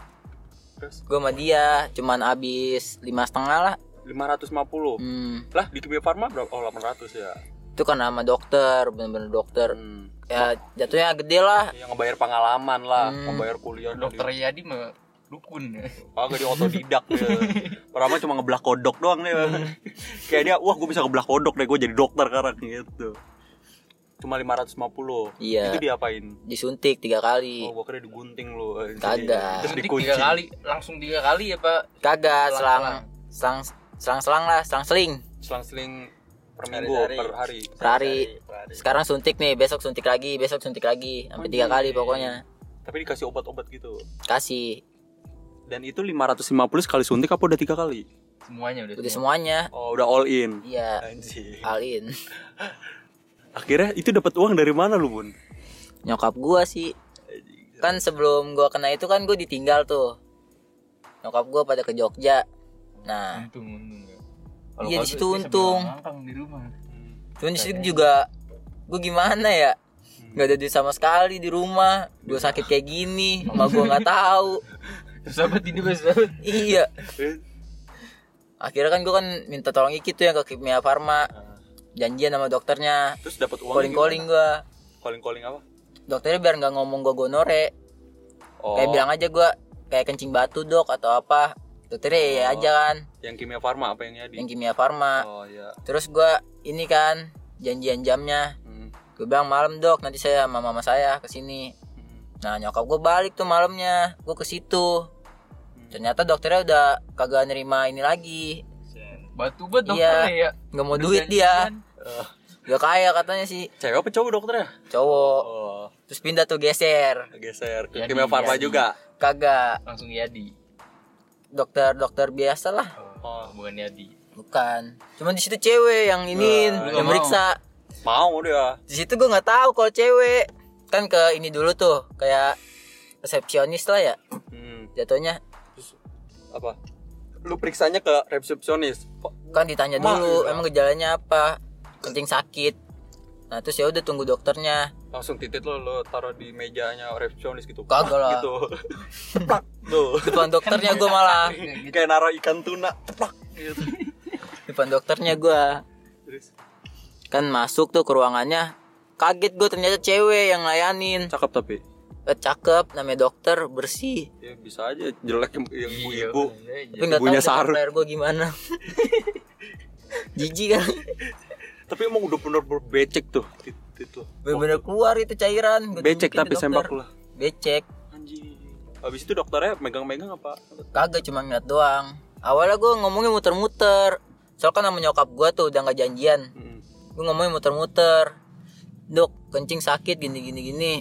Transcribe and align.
Terus 0.75 1.05
gua 1.05 1.19
sama 1.19 1.31
dia 1.31 1.65
cuman 1.93 2.25
abis 2.25 2.97
lima 2.99 3.23
setengah 3.23 3.59
lah 3.63 3.75
550. 4.03 4.97
hmm, 4.97 5.53
Lah 5.53 5.67
di 5.69 5.79
Kimia 5.79 6.01
Farma 6.01 6.27
berapa? 6.27 6.49
Oh 6.49 6.65
800 6.65 7.13
ya. 7.13 7.37
Itu 7.73 7.83
kan 7.83 7.97
sama 7.97 8.21
dokter 8.23 8.89
bener-bener 8.89 9.29
dokter 9.29 9.73
Hmm. 9.73 10.13
ya 10.25 10.53
jatuhnya 10.77 11.13
gede 11.15 11.39
lah 11.39 11.73
Yang 11.73 11.89
ngebayar 11.91 12.17
pengalaman 12.17 12.81
lah, 12.83 13.09
Hmm. 13.09 13.25
ngebayar 13.29 13.57
kuliah 13.59 13.93
Dokter 13.93 14.29
Yadi 14.31 14.63
mah 14.63 14.93
dukun 15.27 15.73
ya. 15.73 15.89
Kagak 16.11 16.37
dia 16.37 16.45
otodidak 16.47 17.05
dia. 17.07 17.25
Pertama 17.93 18.17
cuma 18.19 18.33
ngebelah 18.35 18.61
kodok 18.61 18.97
doang 18.99 19.21
dia. 19.21 19.49
Kayak 20.29 20.43
dia, 20.43 20.55
wah 20.57 20.73
gue 20.75 20.85
bisa 20.87 21.01
ngebelah 21.01 21.25
kodok 21.25 21.57
deh, 21.57 21.65
gue 21.65 21.79
jadi 21.81 21.95
dokter 21.95 22.29
sekarang 22.29 22.57
gitu. 22.61 23.17
Cuma 24.19 24.37
550. 24.37 25.33
Iya. 25.37 25.73
Itu 25.73 25.79
diapain? 25.81 26.25
disuntik 26.45 27.01
tiga 27.01 27.19
kali 27.19 27.65
Oh, 27.65 27.75
gue 27.75 27.85
kira 27.87 27.99
digunting 27.99 28.53
lu. 28.53 28.77
Kagak. 28.97 29.65
Terus 29.65 29.75
dikunci. 29.75 30.05
tiga 30.05 30.15
kali, 30.17 30.45
langsung 30.63 30.97
tiga 30.97 31.19
kali 31.21 31.45
ya 31.51 31.59
pak. 31.59 31.81
kagak 31.99 32.53
selang 32.53 32.85
selang 33.27 33.59
selang 33.97 34.21
selang 34.21 34.45
lah 34.45 34.61
selang 34.63 34.85
seling 34.85 35.13
Selang-seling 35.41 36.07
per 36.53 36.67
minggu, 36.69 36.95
Hari-hari. 36.95 37.17
per 37.19 37.35
hari. 37.35 37.61
per 37.73 37.87
hari 37.89 38.15
Per 38.39 38.55
hari. 38.55 38.73
sekarang 38.73 39.03
suntik 39.03 39.37
nih 39.37 39.55
besok 39.55 39.79
suntik 39.79 40.05
lagi 40.05 40.37
besok 40.37 40.61
suntik 40.61 40.83
lagi 40.83 41.27
sampai 41.27 41.49
tiga 41.49 41.67
kali 41.67 41.91
pokoknya 41.91 42.45
Tapi 42.83 42.97
dikasih 43.01 43.27
obat-obat 43.27 43.67
gitu. 43.69 43.99
kasih 44.23 44.83
Dan 45.65 45.83
itu 45.83 46.01
550 46.01 46.43
sekali 46.81 47.03
suntik 47.03 47.31
apa 47.31 47.43
udah 47.43 47.57
tiga 47.57 47.73
kali? 47.73 48.05
Semuanya 48.43 48.85
udah. 48.85 48.95
udah 48.95 49.05
semua. 49.05 49.15
semuanya 49.33 49.59
Oh, 49.71 49.95
udah 49.95 50.05
all 50.05 50.27
in. 50.27 50.61
iya 50.63 50.99
Anjing. 51.01 51.63
alin 51.63 52.05
Akhirnya 53.55 53.93
itu 53.93 54.09
dapat 54.11 54.33
uang 54.33 54.53
dari 54.53 54.73
mana 54.73 54.97
lu, 54.97 55.09
Bun? 55.11 55.29
nyokap 56.03 56.35
gua 56.35 56.65
sih 56.65 56.91
kan 57.79 57.97
sebelum 57.97 58.53
gua 58.53 58.67
kena 58.67 58.91
itu 58.91 59.07
kan 59.07 59.23
gua 59.23 59.35
ditinggal 59.35 59.85
tuh 59.85 60.19
nyokap 61.21 61.47
gua 61.47 61.63
pada 61.63 61.81
ke 61.81 61.93
Jogja 61.93 62.43
nah 63.01 63.39
Untung, 63.41 63.71
ya. 64.03 64.12
Iya, 64.81 65.05
di 65.05 65.09
situ 65.09 65.27
untung. 65.37 65.85
di 66.25 66.33
rumah. 66.33 66.65
cuman 67.37 67.53
di 67.53 67.61
situ 67.61 67.93
juga 67.93 68.31
gua 68.89 68.99
gimana 69.03 69.49
ya? 69.51 69.73
Nggak 70.33 70.47
ada 70.49 70.57
duit 70.57 70.73
sama 70.73 70.91
sekali 70.97 71.37
di 71.37 71.53
rumah. 71.53 72.09
Gua 72.25 72.41
sakit 72.41 72.65
kayak 72.65 72.85
gini 72.89 73.45
emak 73.47 73.69
gua 73.69 73.85
nggak 73.93 74.07
tahu. 74.09 74.63
Terus 75.29 75.39
apa 75.39 75.57
ini 75.63 75.81
mas? 75.85 76.01
Sahabat? 76.01 76.31
iya. 76.43 76.85
Akhirnya 78.57 78.91
kan 78.95 79.01
gua 79.05 79.15
kan 79.21 79.27
minta 79.51 79.71
tolong 79.75 79.93
Iki 79.93 80.17
tuh 80.17 80.25
yang 80.31 80.37
ke 80.41 80.55
Kimia 80.57 80.81
Farma 80.81 81.29
janjian 81.99 82.33
sama 82.33 82.49
dokternya. 82.49 83.21
Terus 83.21 83.37
dapat 83.37 83.59
uang 83.61 83.75
calling 83.77 83.95
calling 83.95 84.23
gua. 84.25 84.65
Calling-calling 85.03 85.43
apa? 85.43 85.61
dokternya 86.07 86.39
biar 86.43 86.55
nggak 86.59 86.75
ngomong 86.75 87.01
gua 87.07 87.15
gonore 87.15 87.75
Oh, 88.63 88.79
kayak 88.79 88.95
bilang 88.95 89.11
aja 89.11 89.27
gua 89.27 89.49
kayak 89.91 90.07
kencing 90.07 90.31
batu 90.31 90.63
dok 90.63 90.87
atau 90.87 91.19
apa 91.19 91.59
dokternya 91.93 92.25
ya 92.33 92.45
aja 92.51 92.71
kan 92.73 92.97
yang 93.21 93.37
kimia 93.37 93.59
farma 93.59 93.93
apa 93.93 94.01
yang 94.03 94.17
jadi? 94.19 94.35
yang 94.35 94.47
kimia 94.47 94.73
farma 94.73 95.23
Oh 95.23 95.45
iya. 95.45 95.77
terus 95.83 96.09
gua 96.09 96.41
ini 96.63 96.85
kan 96.85 97.29
janjian 97.59 98.01
jamnya 98.01 98.57
Hmm. 98.63 98.89
gue 99.13 99.23
bilang 99.23 99.45
malam 99.45 99.77
dok 99.77 100.01
nanti 100.01 100.17
saya 100.17 100.45
sama 100.45 100.59
mama 100.59 100.81
saya 100.81 101.19
ke 101.19 101.29
sini 101.29 101.77
Hmm. 101.93 102.41
nah 102.41 102.57
nyokap 102.59 102.83
gue 102.83 102.99
balik 102.99 103.33
tuh 103.33 103.45
malamnya 103.45 104.17
gue 104.19 104.33
ke 104.33 104.43
situ 104.43 105.05
ternyata 105.87 106.23
dokternya 106.23 106.61
udah 106.63 106.87
kagak 107.13 107.45
nerima 107.45 107.85
ini 107.85 108.01
lagi 108.01 108.65
Batu 109.33 109.65
banget 109.65 109.93
Iya. 109.93 110.13
dokternya 110.13 110.37
ya. 110.39 110.51
nggak 110.71 110.87
mau 110.87 110.97
duit 110.97 111.25
dia 111.27 111.69
Gantian. 111.69 111.73
gak 112.63 112.81
kaya 112.81 113.09
katanya 113.13 113.45
sih 113.45 113.65
Cewek 113.75 113.99
apa 113.99 114.09
cowok 114.09 114.31
dokternya? 114.31 114.67
cowok 114.89 115.41
Oh, 115.43 115.83
terus 116.05 116.21
pindah 116.21 116.45
tuh 116.45 116.57
geser 116.57 117.29
geser 117.35 117.89
ke 117.89 118.05
Kimia 118.05 118.25
Farma 118.25 118.57
juga. 118.57 118.93
kagak 119.17 119.81
Langsung 119.83 120.09
Yadi. 120.09 120.53
Dokter 121.53 121.93
dokter 121.95 122.33
biasa 122.33 122.73
lah. 122.73 122.89
Oh, 123.23 123.47
bukan 123.55 123.77
Yadi. 123.79 124.09
bukan. 124.33 124.97
Cuman 125.21 125.37
di 125.37 125.45
situ 125.45 125.61
cewek 125.61 126.09
yang 126.09 126.25
ini 126.25 126.73
Wah, 126.73 126.89
yang 126.91 127.07
meriksa. 127.07 127.61
Mau. 128.03 128.41
Dia. 128.43 128.81
di 128.83 128.97
situ 128.99 129.15
gue 129.15 129.29
nggak 129.29 129.47
tahu 129.47 129.69
kalau 129.77 129.93
cewek. 129.93 130.51
Kan 130.89 131.07
ke 131.07 131.37
ini 131.37 131.53
dulu 131.53 131.77
tuh 131.77 132.09
kayak 132.17 132.57
resepsionis 133.23 133.85
lah 133.87 134.01
ya. 134.01 134.15
Hmm, 134.51 134.91
jatuhnya. 134.97 135.39
Apa? 136.53 136.75
Lu 137.45 137.61
periksanya 137.61 138.01
ke 138.03 138.11
resepsionis. 138.33 139.07
Kan 139.55 139.69
ditanya 139.69 140.01
Ma, 140.01 140.19
dulu 140.19 140.45
iya. 140.45 140.51
emang 140.51 140.65
gejalanya 140.67 141.09
apa? 141.21 141.61
Kencing 142.03 142.27
sakit. 142.27 142.75
Nah 143.53 143.61
terus 143.61 143.79
ya 143.79 143.87
udah 143.87 144.03
tunggu 144.03 144.25
dokternya 144.25 144.91
langsung 145.13 145.37
titit 145.37 145.61
lo 145.61 145.77
lo 145.77 146.01
taruh 146.03 146.33
di 146.33 146.51
mejanya 146.51 147.13
resepsionis 147.15 147.63
gitu. 147.63 147.85
Kagak 147.85 148.17
lah. 148.17 148.31
Gitu. 148.35 148.55
Ceplak. 149.31 149.63
Tuh. 149.85 150.17
depan 150.19 150.49
dokternya 150.49 150.93
gue 150.95 151.07
malah 151.07 151.53
Kayak 151.87 152.09
naruh 152.09 152.33
ikan 152.35 152.65
tuna. 152.65 152.91
Ceplak. 153.05 153.33
Gitu. 153.53 153.83
depan 154.65 154.89
dokternya 154.89 155.37
gue 155.37 155.63
kan 157.29 157.45
masuk 157.45 157.91
tuh 157.91 158.01
ke 158.01 158.11
ruangannya 158.11 158.73
kaget 159.15 159.53
gue 159.53 159.69
ternyata 159.69 159.97
cewek 159.99 160.49
yang 160.49 160.65
layanin 160.65 161.29
cakep 161.29 161.51
tapi. 161.53 161.77
Eh, 162.23 162.39
cakep 162.39 162.95
namanya 162.95 163.27
dokter 163.27 163.67
bersih 163.67 164.31
Ya 164.39 164.55
bisa 164.55 164.87
aja 164.87 165.11
jelek 165.21 165.53
yang 165.53 165.65
yang 165.69 165.93
ibu-ibu. 165.93 166.43
tapi 166.55 167.03
nggak 167.03 167.19
tahu 167.19 167.27
Ibunya 167.27 167.35
dengan 167.35 167.43
Saru. 167.43 167.73
player 167.75 167.91
gue 167.91 168.05
gimana 168.07 168.47
jijik 170.39 170.69
kan 170.73 170.87
Tapi 171.85 172.01
emang 172.07 172.23
udah 172.23 172.39
bener-bener 172.39 172.83
becek 172.87 173.27
tuh 173.29 173.43
lo. 173.95 174.25
bener-bener 174.43 174.79
keluar 174.79 175.15
itu 175.15 175.33
cairan 175.33 175.95
Becek 175.95 176.33
tapi 176.33 176.55
sembak 176.55 176.89
lah. 176.89 177.09
becek 177.35 177.85
Anjing. 178.11 178.57
Habis 178.99 179.23
itu 179.23 179.33
dokternya 179.33 179.75
megang-megang 179.77 180.31
apa? 180.31 180.55
kagak 180.91 181.23
cuma 181.23 181.41
ngeliat 181.41 181.63
doang 181.63 182.15
awalnya 182.39 182.75
gue 182.75 182.93
ngomongnya 182.99 183.31
muter-muter 183.31 184.19
soalnya 184.55 184.75
kan 184.75 184.85
sama 184.85 184.99
nyokap 185.01 185.29
gue 185.29 185.49
tuh 185.53 185.65
udah 185.69 185.81
nggak 185.83 185.99
janjian 185.99 186.41
Hmm. 186.51 186.79
gue 187.13 187.23
ngomongnya 187.23 187.53
muter-muter 187.53 188.35
dok 189.05 189.31
kencing 189.51 189.79
sakit 189.79 190.17
gini 190.17 190.39
gini 190.41 190.95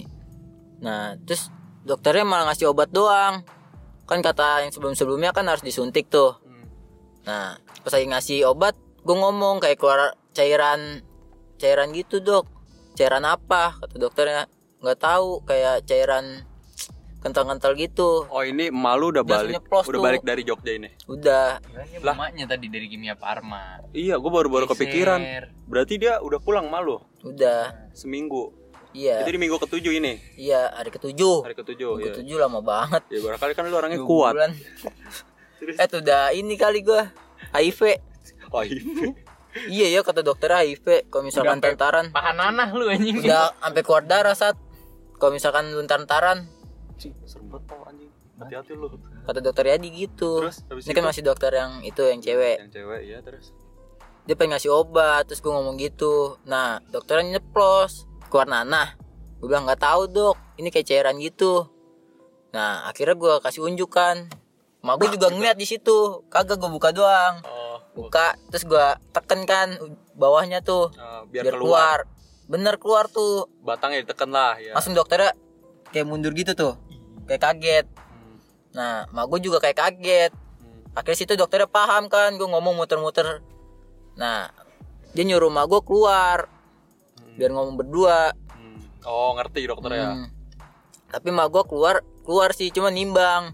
nah 0.78 1.14
terus 1.18 1.48
dokternya 1.82 2.22
malah 2.22 2.46
ngasih 2.46 2.68
obat 2.68 2.90
doang 2.90 3.42
kan 4.04 4.18
kata 4.20 4.62
yang 4.62 4.70
sebelum 4.70 4.92
sebelumnya 4.92 5.30
kan 5.30 5.46
harus 5.46 5.62
disuntik 5.62 6.06
tuh 6.06 6.36
Hmm. 6.38 6.66
nah 7.22 7.46
pas 7.80 7.90
lagi 7.90 8.06
ngasih 8.06 8.38
obat 8.46 8.74
gue 9.00 9.16
ngomong 9.16 9.58
kayak 9.58 9.78
keluar 9.78 10.14
cairan 10.30 11.02
cairan 11.56 11.90
gitu 11.90 12.18
dok 12.18 12.46
cairan 12.92 13.24
apa 13.24 13.76
kata 13.78 13.96
dokternya 13.96 14.42
nggak 14.78 14.98
tahu 14.98 15.40
kayak 15.42 15.84
cairan 15.84 16.44
kental-kental 17.18 17.72
gitu 17.72 18.26
Oh 18.26 18.42
ini 18.42 18.66
malu 18.68 19.08
udah 19.08 19.22
balik, 19.22 19.62
udah 19.62 19.86
tuh. 19.86 20.02
balik 20.02 20.22
dari 20.22 20.42
Jogja 20.42 20.74
ini. 20.74 20.90
udah 21.06 21.62
Lah, 21.62 21.86
Lah. 22.02 22.14
emaknya 22.18 22.44
tadi 22.46 22.66
dari 22.66 22.90
Kimia 22.90 23.14
Farma. 23.14 23.78
Iya, 23.92 24.18
gue 24.18 24.26
baru-baru 24.28 24.66
kepikiran. 24.66 25.22
Berarti 25.64 26.02
dia 26.02 26.18
udah 26.18 26.36
pulang 26.36 26.66
malu 26.66 26.98
udah 27.22 27.86
seminggu. 27.94 28.50
iya 28.90 29.22
Itu 29.22 29.30
di 29.30 29.38
minggu 29.38 29.56
ketujuh 29.56 29.92
ini, 29.94 30.18
iya 30.36 30.68
hari 30.68 30.90
ketujuh 30.90 31.40
hari 31.40 31.54
ketujuh. 31.54 31.94
Minggu 31.94 32.02
Ya. 32.02 32.12
ketujuh 32.12 32.36
lama 32.36 32.60
banget 32.60 33.02
ya 33.08 33.18
barangkali 33.22 33.52
kan 33.54 33.62
lu 33.64 33.76
orangnya 33.78 33.96
Dua 33.96 34.08
kuat. 34.10 34.32
bulan. 34.34 34.52
Eh 35.80 35.86
tuh 35.86 36.02
udah 36.02 36.34
ini 36.34 36.58
kali 36.58 36.82
gua 36.82 37.06
HIV 37.54 38.02
Wah, 38.50 38.66
ini. 38.66 39.14
Iya 39.68 39.86
ya 39.92 40.00
kata 40.00 40.24
dokter 40.24 40.48
HIV 40.48 41.12
kalau 41.12 41.24
misalkan 41.28 41.60
Udah 41.60 41.68
tantaran 41.72 42.06
Pahan 42.12 42.36
nanah 42.36 42.68
lu 42.72 42.88
anjing. 42.88 43.20
udah 43.20 43.52
sampai 43.60 43.82
keluar 43.84 44.04
darah 44.04 44.32
saat 44.32 44.56
kalau 45.16 45.32
misalkan 45.32 45.70
lu 45.70 45.84
tantaran 45.86 46.48
Cing, 47.02 47.14
serem 47.26 47.50
banget 47.50 47.66
tau 47.66 47.82
anjing. 47.82 48.10
Hati-hati 48.38 48.72
lu. 48.78 48.86
kata 49.22 49.38
dokter 49.38 49.64
Yadi 49.70 49.88
gitu. 49.90 50.42
Terus, 50.42 50.66
habis 50.66 50.84
ini 50.86 50.92
kan 50.94 51.02
itu? 51.02 51.10
masih 51.10 51.22
dokter 51.22 51.50
yang 51.54 51.72
itu 51.82 52.02
yang 52.02 52.20
cewek. 52.22 52.56
Yang 52.62 52.72
cewek 52.74 53.00
ya 53.06 53.18
terus. 53.22 53.46
dia 54.22 54.38
pengen 54.38 54.54
ngasih 54.54 54.70
obat 54.70 55.26
terus 55.26 55.42
gue 55.42 55.50
ngomong 55.50 55.78
gitu. 55.78 56.38
Nah 56.46 56.78
dokternya 56.90 57.38
nyeplos. 57.38 58.06
Keluar 58.30 58.46
nanah. 58.46 58.94
Gue 59.42 59.50
bilang 59.50 59.66
nggak 59.66 59.82
tahu 59.82 60.10
dok. 60.10 60.36
Ini 60.58 60.68
kayak 60.70 60.86
cairan 60.86 61.18
gitu. 61.18 61.66
Nah 62.54 62.86
akhirnya 62.86 63.14
gue 63.18 63.34
kasih 63.42 63.62
unjukan 63.66 64.30
mak 64.82 64.98
gue 64.98 65.14
juga 65.14 65.30
ngeliat 65.30 65.54
di 65.54 65.66
situ. 65.66 66.26
Kagak 66.26 66.58
gue 66.58 66.70
buka 66.70 66.90
doang. 66.90 67.42
Oh, 67.46 67.61
buka 67.92 68.34
terus 68.48 68.64
gue 68.64 68.86
teken 69.10 69.44
kan 69.44 69.68
bawahnya 70.14 70.60
tuh 70.60 70.88
eh, 70.90 71.22
biar, 71.28 71.44
biar, 71.44 71.54
keluar. 71.54 71.98
keluar. 72.02 72.48
bener 72.48 72.74
keluar 72.76 73.04
tuh 73.06 73.48
Batangnya 73.60 74.02
ditekan 74.02 74.28
lah 74.28 74.56
ya. 74.56 74.72
langsung 74.72 74.92
dokternya 74.92 75.32
kayak 75.88 76.06
mundur 76.06 76.32
gitu 76.32 76.52
tuh 76.52 76.74
kayak 77.24 77.42
kaget 77.42 77.86
Hmm, 77.88 78.36
nah 78.72 78.94
mak 79.08 79.24
gue 79.26 79.40
juga 79.42 79.58
kayak 79.58 79.78
kaget 79.78 80.32
hmm. 80.32 80.92
akhirnya 80.92 81.18
situ 81.18 81.32
dokternya 81.34 81.64
paham 81.66 82.06
kan 82.06 82.32
gue 82.32 82.44
ngomong 82.44 82.74
muter-muter 82.74 83.40
nah 84.14 84.48
dia 85.10 85.24
nyuruh 85.24 85.48
mak 85.48 85.64
gue 85.66 85.80
keluar 85.82 86.48
biar 87.34 87.50
ngomong 87.50 87.76
berdua 87.76 88.32
Hmm. 88.52 88.78
Oh, 89.02 89.34
ngerti 89.34 89.64
dokter 89.64 89.90
ya. 89.92 90.08
Hmm. 90.10 90.28
tapi 91.08 91.28
mak 91.28 91.48
gue 91.48 91.62
keluar 91.62 91.96
keluar 92.22 92.52
sih 92.52 92.68
cuma 92.68 92.88
nimbang 92.88 93.52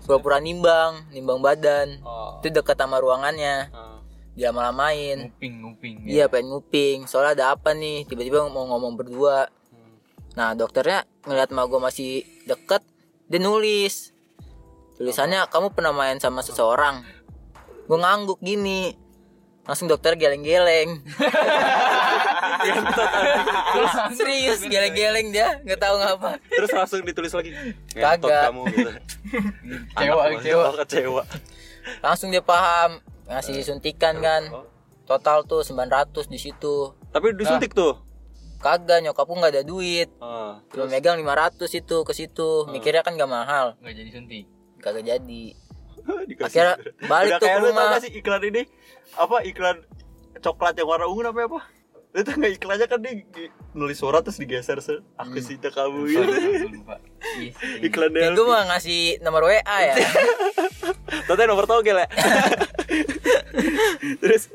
pura-pura 0.00 0.40
nimbang 0.40 1.12
nimbang 1.12 1.44
badan. 1.44 2.00
Oh. 2.00 2.40
itu 2.40 2.48
dekat 2.48 2.78
sama 2.80 2.98
ruangannya. 2.98 3.68
Ah. 3.70 4.00
dia 4.32 4.48
lama-lamain. 4.48 5.28
Nguping 5.28 5.54
nguping. 5.60 5.94
iya 6.08 6.24
pengen 6.32 6.56
nguping. 6.56 7.04
Soalnya 7.04 7.36
ada 7.36 7.44
apa 7.52 7.76
nih? 7.76 8.08
Tiba-tiba 8.08 8.48
mau 8.48 8.64
ngomong 8.64 8.96
berdua. 8.96 9.52
Hmm. 9.68 10.00
nah 10.32 10.56
dokternya 10.56 11.04
ngeliat 11.28 11.52
mak 11.52 11.68
gue 11.68 11.80
masih 11.80 12.10
deket 12.48 12.80
dia 13.28 13.40
nulis. 13.40 14.16
Tulisannya 14.96 15.44
kamu 15.52 15.76
pernah 15.76 15.92
main 15.92 16.16
sama 16.16 16.40
seseorang. 16.40 17.04
Gue 17.84 17.98
ngangguk 18.00 18.40
gini 18.40 19.01
langsung 19.62 19.86
dokter 19.86 20.14
geleng-geleng 20.14 21.06
serius 24.12 24.60
geleng-geleng 24.60 25.30
dia 25.30 25.58
nggak 25.60 25.78
tahu 25.78 25.94
ngapa 25.96 26.30
Terus 26.48 26.70
langsung 26.72 27.00
ditulis 27.02 27.30
lagi. 27.30 27.50
Kagak. 27.92 28.50
Kamu 28.50 28.62
gitu. 28.68 28.90
Kecewa, 29.94 30.20
Anak 30.20 30.38
kecewa. 30.38 30.64
kecewa. 30.78 31.22
langsung 31.98 32.28
dia 32.28 32.38
paham 32.40 32.98
ngasih 33.26 33.58
suntikan 33.60 34.18
kan 34.18 34.42
Oh. 34.50 34.66
total 35.04 35.42
tuh 35.42 35.62
900 35.62 36.26
di 36.26 36.38
situ 36.38 36.94
Tapi 37.10 37.34
disuntik 37.34 37.70
tuh. 37.72 37.98
kagak 38.58 39.02
nyokapku 39.02 39.34
nggak 39.34 39.52
ada 39.52 39.62
duit 39.62 40.06
Ah. 40.18 40.62
cuma 40.70 40.86
megang 40.86 41.14
500 41.16 41.66
itu 41.72 41.96
ke 42.00 42.12
situ 42.12 42.66
mikirnya 42.68 43.02
kan 43.02 43.14
gak 43.14 43.26
mahal 43.28 43.74
Nggak 43.78 43.94
jadi 43.96 44.10
suntik. 44.12 44.44
kagak 44.78 45.02
jadi 45.04 45.42
Dikasih. 46.30 46.46
Akhirnya 46.46 46.74
balik 47.12 47.30
Udah 47.32 47.38
tuh 47.38 47.48
ke 47.48 47.58
rumah. 47.60 47.86
gak 47.90 48.02
sih 48.02 48.12
iklan 48.14 48.42
ini 48.44 48.62
apa 49.12 49.36
iklan 49.44 49.76
coklat 50.38 50.74
yang 50.74 50.88
warna 50.88 51.06
ungu 51.06 51.22
namanya 51.22 51.48
apa 51.52 51.60
itu 52.12 52.28
nggak 52.28 52.52
iklannya 52.60 52.86
kan 52.86 53.00
dia 53.00 53.24
nulis 53.72 53.96
surat 53.96 54.20
terus 54.20 54.36
digeser 54.36 54.84
se 54.84 55.00
aku 55.16 55.32
Hmm. 55.32 55.48
cinta 55.48 55.72
kamu 55.72 55.96
Lupa, 56.04 56.12
gitu 56.12 56.28
lupa, 56.28 56.68
lupa. 56.68 56.96
Yes, 57.40 57.56
yes. 57.56 57.88
iklan 57.88 58.10
Delphi 58.12 58.36
gue 58.36 58.46
mah 58.46 58.62
ngasih 58.68 59.00
nomor 59.20 59.48
WA 59.48 59.60
ya 59.80 59.94
Tante 61.24 61.42
nomor 61.48 61.64
togel 61.64 61.96
ya 61.96 62.08
terus 64.20 64.52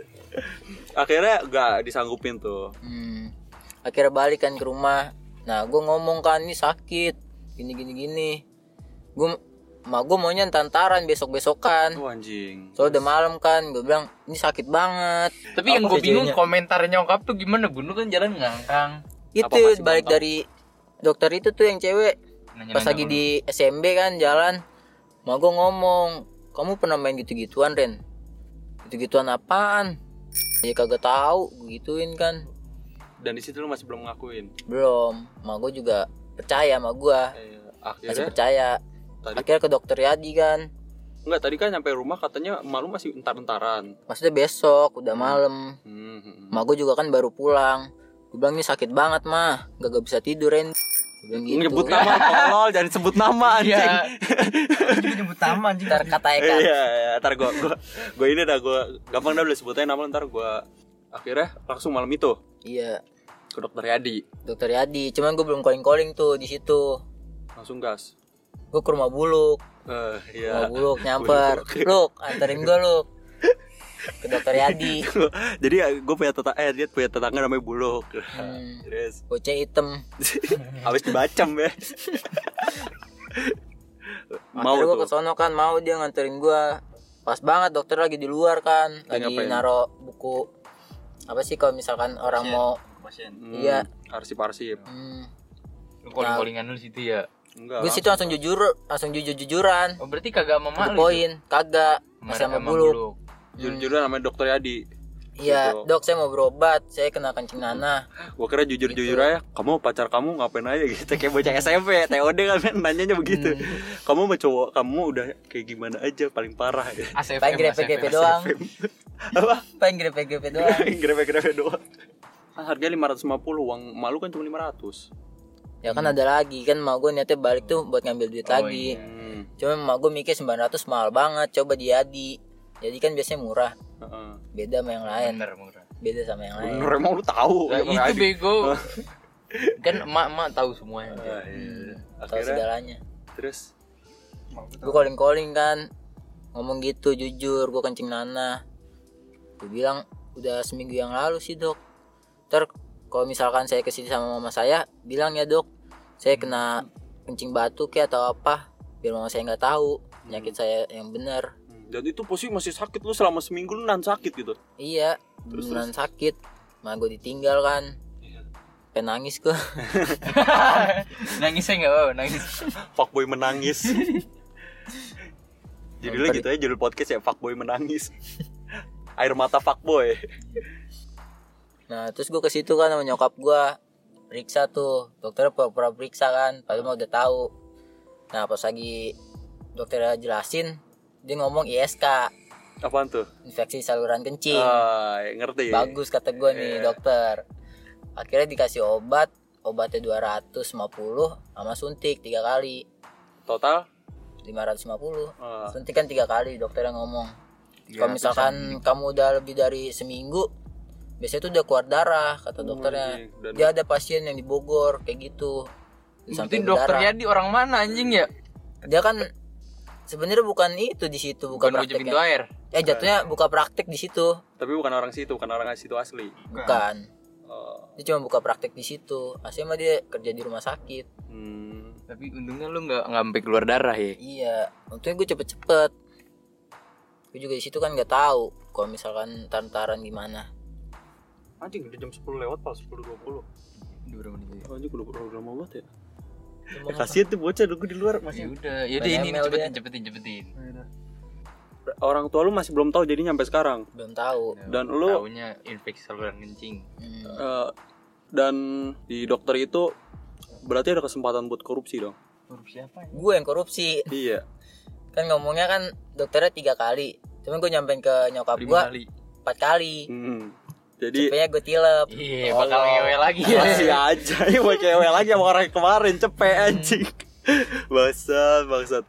akhirnya 0.93 1.41
nggak 1.45 1.73
disanggupin 1.81 2.37
tuh 2.37 2.73
hmm. 2.81 3.33
akhirnya 3.81 4.11
balik 4.11 4.45
kan 4.45 4.53
ke 4.53 4.61
rumah 4.61 5.13
nah 5.45 5.63
gue 5.65 5.81
ngomong 5.81 6.21
kan 6.21 6.43
ini 6.43 6.53
sakit 6.53 7.15
gini 7.55 7.71
gini 7.73 7.91
gini 7.95 8.31
gue 9.13 9.27
mak 9.87 10.03
gue 10.03 10.17
maunya 10.19 10.43
tantaran 10.51 11.07
besok 11.07 11.39
besokan 11.39 11.95
oh 11.95 12.11
anjing. 12.11 12.75
Soalnya 12.75 12.99
udah 12.99 13.03
malam 13.03 13.33
kan 13.39 13.71
gue 13.71 13.81
bilang 13.81 14.11
ini 14.27 14.35
sakit 14.35 14.67
banget. 14.67 15.31
Tapi 15.55 15.67
yang 15.79 15.87
gue 15.87 15.99
bingung 16.03 16.27
kejadiannya? 16.27 16.35
komentar 16.35 16.79
nyokap 16.91 17.23
tuh 17.23 17.39
gimana? 17.39 17.71
Bun? 17.71 17.87
Lu 17.87 17.95
kan 17.95 18.11
jalan 18.11 18.35
ngangkang. 18.35 18.91
itu 19.31 19.47
masih 19.47 19.85
balik 19.85 20.03
bongkar? 20.03 20.19
dari 20.19 20.35
dokter 20.99 21.29
itu 21.31 21.49
tuh 21.55 21.65
yang 21.71 21.79
cewek. 21.79 22.19
Nanya-nanya 22.51 22.75
pas 22.75 22.83
lagi 22.83 23.03
dulu. 23.07 23.13
di 23.15 23.23
SMB 23.47 23.85
kan 23.95 24.11
jalan. 24.19 24.53
Mak 25.23 25.35
gue 25.39 25.51
ngomong 25.55 26.09
kamu 26.51 26.71
pernah 26.81 26.97
main 26.99 27.15
gitu-gituan 27.15 27.71
Ren? 27.71 28.03
Gitu-gituan 28.87 29.31
apaan? 29.31 29.95
Ya 30.65 30.75
kagak 30.75 31.05
tahu 31.05 31.47
gue 31.63 31.79
gituin 31.79 32.11
kan. 32.19 32.43
Dan 33.23 33.39
di 33.39 33.41
situ 33.41 33.63
lu 33.63 33.71
masih 33.71 33.87
belum 33.87 34.03
ngakuin? 34.03 34.51
Belum. 34.67 35.23
Mak 35.47 35.55
gue 35.63 35.79
juga 35.79 36.11
percaya 36.35 36.75
sama 36.75 36.91
gue 36.91 37.21
Eh, 37.39 37.55
masih 38.03 38.19
akhirnya? 38.19 38.27
Percaya 38.27 38.67
tadi 39.27 39.37
akhirnya 39.37 39.61
ke 39.61 39.69
dokter 39.69 39.97
Yadi 39.99 40.31
kan 40.33 40.61
Enggak 41.27 41.43
tadi 41.43 41.59
kan 41.59 41.67
nyampe 41.75 41.91
rumah 41.91 42.15
katanya 42.15 42.63
malu 42.63 42.87
masih 42.87 43.11
entar-entaran 43.11 43.99
maksudnya 44.07 44.31
besok 44.31 45.03
udah 45.03 45.11
malam 45.11 45.75
hmm, 45.83 45.91
hmm, 45.91 46.19
hmm. 46.23 46.47
mak 46.55 46.63
gue 46.65 46.79
juga 46.79 46.95
kan 46.95 47.11
baru 47.11 47.27
pulang 47.27 47.91
gue 48.31 48.37
bilang 48.39 48.55
ini 48.55 48.63
sakit 48.63 48.95
banget 48.95 49.27
mah 49.27 49.67
gak, 49.75 49.91
gak 49.91 50.03
bisa 50.07 50.17
tidur 50.23 50.55
Ren 50.55 50.71
bilang 51.27 51.43
gitu. 51.43 51.59
Nyebut 51.67 51.85
nama 51.89 52.13
tolol 52.15 52.69
jangan 52.71 52.89
sebut 52.93 53.15
nama 53.17 53.47
anjing. 53.59 53.73
Iya. 53.75 54.05
juga 55.01 55.15
nyebut 55.17 55.39
nama 55.41 55.65
anjing 55.73 55.87
Ntar 55.89 56.03
kata 56.05 56.29
Eka. 56.39 56.53
Iya, 56.61 56.79
iya, 56.79 57.11
ntar 57.19 57.33
gua 57.35 57.49
gua 58.15 58.27
ini 58.29 58.41
dah 58.45 58.57
gua 58.61 58.79
gampang 59.09 59.33
dah 59.35 59.43
udah 59.43 59.57
sebutin 59.57 59.89
nama 59.89 60.07
ntar 60.07 60.23
gua 60.29 60.63
akhirnya 61.09 61.57
langsung 61.65 61.91
malam 61.91 62.07
itu 62.07 62.37
Iya. 62.63 63.01
ke 63.47 63.59
dokter 63.59 63.83
Yadi 63.89 64.17
Dokter 64.45 64.69
Yadi, 64.69 65.09
cuman 65.11 65.33
gue 65.33 65.41
belum 65.41 65.65
calling-calling 65.65 66.13
tuh 66.13 66.37
di 66.37 66.45
situ. 66.45 67.01
langsung 67.51 67.81
gas. 67.81 68.13
Gue 68.67 68.81
ke 68.81 68.89
rumah 68.89 69.07
Buluk, 69.07 69.59
Eh, 69.83 70.17
rumah 70.19 70.19
iya. 70.31 70.67
Buluk 70.67 70.97
nyamper. 70.99 71.63
Buluk. 71.63 71.85
Luk, 71.85 72.11
anterin 72.19 72.61
gue 72.61 72.77
Luk. 72.77 73.05
Ke 74.17 74.25
dokter 74.25 74.55
Yadi. 74.55 75.03
Jadi 75.63 75.75
gue 75.99 76.15
punya 76.15 76.31
tetangga, 76.31 76.55
eh 76.57 76.71
dia 76.71 76.85
punya 76.85 77.07
tetangga 77.07 77.39
namanya 77.39 77.59
Buluk. 77.59 78.03
Hmm. 78.11 78.79
Terus 78.85 79.23
Bocah 79.23 79.51
hitam. 79.53 79.87
habis 80.81 81.01
dibacam 81.01 81.49
ya. 81.55 81.71
mau 84.53 84.73
Akhirnya 84.73 84.85
gue 84.85 84.95
tuh. 84.95 85.01
kesono 85.03 85.33
kan 85.33 85.51
mau 85.51 85.77
dia 85.77 85.95
nganterin 85.95 86.37
gue. 86.37 86.63
Pas 87.21 87.39
banget 87.41 87.71
dokter 87.73 87.97
lagi 87.97 88.15
di 88.15 88.23
luar 88.25 88.59
kan, 88.61 89.03
lagi 89.05 89.27
ngapain? 89.27 89.47
naro 89.47 89.91
buku 89.97 90.47
apa 91.25 91.43
sih 91.43 91.55
kalau 91.55 91.71
misalkan 91.73 92.15
orang 92.17 92.47
mau 92.47 92.79
Hmm, 93.07 93.55
Iya. 93.55 93.87
Arsip-arsip. 94.09 94.83
hmm, 94.83 95.23
Lu 96.03 96.11
calling-callingan 96.11 96.67
lu 96.67 96.75
di 96.75 96.81
situ 96.81 97.07
ya. 97.07 97.23
Enggak. 97.57 97.81
gue 97.81 97.89
situ 97.89 98.05
langsung 98.05 98.29
jujur 98.29 98.59
langsung 98.85 99.09
jujur 99.11 99.33
jujuran 99.33 99.97
Oh, 99.97 100.05
berarti 100.05 100.29
kagak 100.29 100.57
sama 100.57 100.69
mak 100.69 100.93
poin 100.93 101.41
kagak 101.45 101.99
Sama- 101.99 102.23
masih 102.23 102.43
sama 102.43 102.55
sama 102.55 102.67
buluk 102.67 102.87
buluk. 102.87 103.13
Jujur-jujuran 103.55 104.01
namanya 104.03 104.23
dokter 104.23 104.45
Yadi. 104.47 104.77
iya 105.35 105.69
Gitu. 105.71 105.85
dok 105.85 106.01
saya 106.01 106.15
mau 106.15 106.29
berobat 106.29 106.81
saya 106.85 107.09
kena 107.09 107.29
kencing 107.29 107.57
nanah 107.57 108.05
Gue 108.33 108.45
kira 108.45 108.61
jujur-jujur 108.63 109.13
aja. 109.15 109.37
Kamu 109.51 109.77
pacar 109.77 110.05
kamu 110.07 110.33
ngapain 110.35 110.65
aja 110.67 110.81
gitu 110.83 111.09
kayak 111.11 111.29
bocah 111.31 111.53
SMP, 111.55 111.89
TOD 112.09 112.39
kan 112.43 112.57
men, 112.59 112.75
nanyanya 112.79 113.13
begitu. 113.13 113.53
Kamu 114.01 114.21
sama 114.23 114.35
cowok 114.35 114.67
kamu 114.71 114.99
udah 115.07 115.25
kayak 115.45 115.65
gimana 115.67 115.97
aja 115.99 116.25
paling 116.27 116.53
parah 116.53 116.85
ya. 116.91 117.05
ACFM, 117.11 117.37
pengen 117.39 117.57
grepe-grepe 117.59 117.97
ACFM. 118.03 118.13
doang 118.13 118.41
Apa? 119.37 119.55
pengen 119.77 119.95
grepe-grepe 119.99 120.49
doang 120.51 120.77
Grepe-grepe 121.01 121.51
doang. 121.53 121.81
Kan 122.51 122.63
harganya 122.63 122.97
550, 122.97 123.25
uang 123.59 123.81
malu 123.93 124.17
kan 124.17 124.29
cuma 124.29 124.41
500. 124.41 125.13
Ya 125.87 125.95
kan 125.95 126.03
ada 126.05 126.23
lagi 126.23 126.61
kan 126.61 126.75
mau 126.77 126.99
gue 126.99 127.11
niatnya 127.11 127.35
balik 127.35 127.63
tuh 127.63 127.87
buat 127.87 128.03
ngambil 128.03 128.27
duit 128.27 128.43
Oh, 128.43 128.53
lagi. 128.53 128.99
Hmm. 128.99 129.47
cuma 129.55 129.73
mau 129.75 129.95
gue 129.95 130.11
mikir 130.11 130.33
900 130.33 130.75
mahal 130.85 131.09
banget 131.09 131.47
coba 131.53 131.73
di 131.73 131.87
Adi 131.89 132.35
jadi 132.77 132.97
kan 132.99 133.15
biasanya 133.15 133.39
murah. 133.39 133.73
Heeh. 133.97 134.29
beda 134.53 134.81
sama 134.81 134.91
yang 134.91 135.05
lain. 135.05 135.33
Bener, 135.33 135.51
murah. 135.55 135.83
beda 135.97 136.21
sama 136.23 136.43
yang 136.43 136.57
lain. 136.57 136.71
Bener 136.75 136.91
emang 136.93 137.11
lu 137.13 137.23
tahu. 137.23 137.59
Dokter 137.67 138.05
itu 138.05 138.13
bego. 138.13 138.57
kan 139.85 139.95
emak-emak 140.03 140.47
tahu 140.53 140.69
semuanya. 140.73 141.13
Ah, 141.17 141.41
iya. 141.41 141.97
tahu 142.19 142.37
Akhirnya? 142.37 142.45
segalanya. 142.45 142.97
Terus? 143.33 143.73
Gue 144.77 144.91
calling 144.91 145.17
calling 145.17 145.49
kan. 145.53 145.89
Ngomong 146.53 146.81
gitu 146.81 147.13
jujur 147.13 147.65
gue 147.65 147.81
kencing 147.81 148.05
nanah. 148.05 148.61
Gue 149.57 149.69
bilang 149.71 150.05
udah 150.33 150.61
seminggu 150.61 150.93
yang 150.93 151.09
lalu 151.09 151.41
sih 151.41 151.57
dok. 151.57 151.77
Ter 152.45 152.69
kalau 153.07 153.25
misalkan 153.25 153.65
saya 153.65 153.81
ke 153.81 153.89
sini 153.89 154.05
sama 154.05 154.37
mama 154.37 154.49
saya 154.49 154.85
bilang 155.01 155.33
ya 155.33 155.45
dok 155.45 155.65
saya 156.17 156.35
kena 156.35 156.83
kencing 157.23 157.53
batu 157.53 157.85
kayak 157.87 158.09
atau 158.09 158.29
apa 158.29 158.67
biar 158.99 159.13
mama 159.13 159.29
saya 159.29 159.45
nggak 159.45 159.61
tahu 159.61 160.01
penyakit 160.25 160.53
saya 160.53 160.83
yang 160.89 161.09
benar 161.09 161.55
Hmm, 161.67 161.87
dan 161.87 162.03
itu 162.03 162.19
posisi 162.23 162.51
masih 162.51 162.73
sakit 162.73 162.99
lu 162.99 163.15
selama 163.15 163.39
seminggu 163.39 163.71
lu 163.71 163.85
nan 163.85 164.01
sakit 164.01 164.31
gitu. 164.33 164.53
iya 164.75 165.15
beneran 165.45 165.91
sakit 165.91 166.35
malah 166.81 166.97
gue 166.97 167.15
ditinggal 167.15 167.63
kan 167.63 167.83
pengen 168.91 169.13
nangis 169.13 169.37
gue 169.37 169.53
nangis 171.43 171.63
saya 171.63 171.75
enggak 171.79 171.93
apa 171.93 172.13
nangis. 172.17 172.43
Fuckboy 172.91 173.23
menangis. 173.29 173.85
Judulnya 176.01 176.29
gitu 176.33 176.47
aja 176.49 176.57
judul 176.57 176.77
podcast 176.77 177.09
ya 177.13 177.19
Fuckboy 177.21 177.53
menangis. 177.53 178.09
Air 179.17 179.33
mata 179.33 179.57
fuckboy. 179.57 180.13
Nah 181.89 182.09
terus 182.09 182.29
gue 182.29 182.41
ke 182.41 182.49
situ 182.49 182.73
kan 182.73 182.89
sama 182.89 183.01
nyokap 183.01 183.33
gue 183.33 183.61
periksa 184.27 184.67
tuh. 184.67 185.09
Dokternya 185.19 185.51
pura-pura 185.51 185.89
periksa 185.89 186.29
kan 186.29 186.61
padahal 186.61 186.83
mah 186.83 186.95
udah 186.95 187.09
tahu. 187.09 187.41
Nah 188.29 188.43
pas 188.43 188.61
lagi 188.61 189.15
dokternya 189.73 190.15
jelasin 190.15 190.77
dia 191.21 191.35
ngomong 191.35 191.65
ISK 191.65 192.05
Apaan 192.77 193.09
tuh? 193.09 193.25
infeksi 193.41 193.81
saluran 193.81 194.21
kencing. 194.21 194.55
Ah, 194.55 195.19
ngerti. 195.25 195.73
bagus 195.73 196.07
kata 196.07 196.29
gue 196.31 196.51
nih 196.53 196.71
Iya. 196.77 196.83
dokter. 196.83 197.35
Akhirnya 198.13 198.47
dikasih 198.47 198.85
obat 198.85 199.33
obatnya 199.61 199.99
250 199.99 200.63
sama 201.51 201.73
suntik 201.73 202.21
tiga 202.21 202.39
kali. 202.39 202.85
Total? 203.43 203.83
550 204.45 205.33
ah, 205.37 205.67
suntik 205.67 205.91
kan 205.91 206.05
tiga 206.05 206.23
kali 206.23 206.55
dokternya 206.55 206.93
ngomong. 206.93 207.27
Kalau 207.87 208.11
300 208.11 208.15
misalkan 208.15 208.53
kamu 208.79 209.03
udah 209.11 209.29
lebih 209.39 209.55
dari 209.55 209.89
seminggu 209.89 210.66
biasanya 211.17 211.41
tuh 211.41 211.51
udah 211.51 211.63
keluar 211.63 211.85
darah 211.85 212.33
kata 212.37 212.61
dokternya 212.61 213.07
anjing. 213.11 213.31
Dan- 213.39 213.53
dia 213.53 213.67
ada 213.69 213.83
pasien 213.83 214.21
yang 214.21 214.33
di 214.33 214.41
Bogor 214.41 215.01
kayak 215.01 215.17
gitu 215.27 215.65
Berarti 216.23 216.35
Sampai 216.35 216.57
dokter 216.59 216.91
berdarah. 216.91 217.07
Yadi 217.07 217.23
orang 217.25 217.47
mana 217.47 217.75
anjing 217.81 218.09
ya? 218.11 218.25
dia 218.79 218.99
kan 218.99 219.17
sebenarnya 220.03 220.41
bukan 220.41 220.71
itu 220.75 221.05
di 221.05 221.17
situ 221.17 221.47
bukan 221.47 221.71
Bukan 221.71 221.81
uji 221.81 221.93
pintu 221.95 222.11
prakteknya 222.11 222.21
air. 222.21 222.41
eh 222.69 222.81
jatuhnya 222.81 223.17
buka 223.23 223.45
praktek 223.45 223.85
di 223.85 223.97
situ 223.97 224.27
tapi 224.55 224.71
bukan 224.71 224.91
orang 224.91 225.09
situ, 225.09 225.31
bukan 225.31 225.47
orang 225.47 225.71
situ 225.73 225.93
asli. 225.93 226.29
bukan 226.47 227.13
Oh, 227.45 227.87
dia 227.95 228.03
cuma 228.05 228.19
buka 228.21 228.37
praktek 228.37 228.71
di 228.71 228.83
situ 228.83 229.39
aslinya 229.39 229.65
mah 229.65 229.77
dia 229.77 230.03
kerja 230.03 230.29
di 230.29 230.41
rumah 230.41 230.59
sakit 230.59 231.05
hmm. 231.25 232.03
Tapi 232.05 232.27
untungnya 232.29 232.67
lu 232.67 232.83
nggak 232.83 233.03
nggak 233.05 233.23
sampai 233.23 233.41
keluar 233.41 233.63
darah 233.63 233.95
ya. 233.95 234.13
iya 234.13 234.57
untungnya 234.85 235.15
gue 235.15 235.27
cepet-cepet 235.29 235.91
gue 237.27 237.39
juga 237.39 237.53
di 237.53 237.63
situ 237.63 237.77
kan 237.77 237.91
nggak 237.91 238.07
tahu 238.09 238.43
kalau 238.69 238.87
misalkan 238.87 239.47
taran-taran 239.47 239.99
gimana 239.99 240.51
Anjing 241.57 241.83
udah 241.83 241.97
jam 241.97 242.09
10 242.09 242.21
lewat 242.21 242.59
pas 242.61 242.77
10.20 242.77 242.97
Udah 242.97 243.43
berapa 244.13 244.37
menit 244.37 244.57
ya? 244.59 244.65
Anjing 244.69 244.91
udah 244.91 245.03
udah 245.03 245.21
lama 245.33 245.51
banget 245.57 245.71
ya 245.73 245.85
Eh, 246.67 246.91
Kasian 246.91 247.25
tuh 247.25 247.39
bocah 247.39 247.63
nunggu 247.63 247.87
di 247.87 247.95
luar 247.95 248.15
Ya 248.17 248.23
masih 248.23 248.43
udah, 248.51 248.77
ya 248.83 248.95
udah 248.99 249.11
ini 249.13 249.27
cepetin, 249.33 249.71
cepetin, 249.71 250.01
cepetin. 250.03 250.43
Orang 251.97 252.27
tua 252.27 252.43
lu 252.43 252.51
masih 252.51 252.75
belum 252.75 252.91
tahu 252.91 253.07
jadi 253.07 253.23
nyampe 253.23 253.41
sekarang 253.41 253.87
belum 253.95 254.11
tahu 254.11 254.59
Dan 254.67 254.91
lu- 254.91 255.07
Taunya 255.07 255.55
infeksi 255.63 256.03
saluran 256.03 256.35
kencing. 256.35 256.83
Hmm. 256.99 257.23
Eh, 257.23 257.69
Dan 258.27 258.55
di 259.05 259.23
dokter 259.23 259.55
itu 259.57 259.95
Berarti 260.61 260.91
ada 260.91 260.99
kesempatan 260.99 261.47
buat 261.47 261.63
korupsi 261.63 262.03
dong 262.03 262.15
Huruf 262.47 262.67
siapa 262.67 263.01
ya? 263.01 263.11
gue 263.11 263.31
yang 263.33 263.43
korupsi 263.43 264.03
Iya 264.05 264.43
kan 265.11 265.25
ngomongnya 265.27 265.65
kan 265.65 265.81
dokternya 266.13 266.53
tiga 266.53 266.73
kali 266.75 267.17
cuman 267.41 267.57
gue 267.57 267.69
nyampein 267.69 267.97
ke 267.99 268.29
nyokap 268.29 268.61
gue 268.61 268.69
kali. 268.69 269.03
empat 269.41 269.57
kali 269.57 270.05
hmm. 270.05 270.45
Jadi 270.97 271.19
cepetnya 271.23 271.47
gue 271.47 271.61
tilep 271.61 272.07
Iya, 272.09 272.51
bakal 272.51 272.79
ngewe 272.81 273.13
lagi 273.15 273.41
ya. 273.43 273.61
Masih 273.63 273.89
aja 273.91 274.37
Ini 274.43 274.59
mau 274.59 274.73
cewek 274.73 275.11
lagi 275.11 275.29
sama 275.29 275.45
orang 275.45 275.65
kemarin 275.67 276.15
Cepet 276.15 276.55
anjing 276.57 277.05
Bangsat 277.93 278.63
Bangsat 278.65 279.05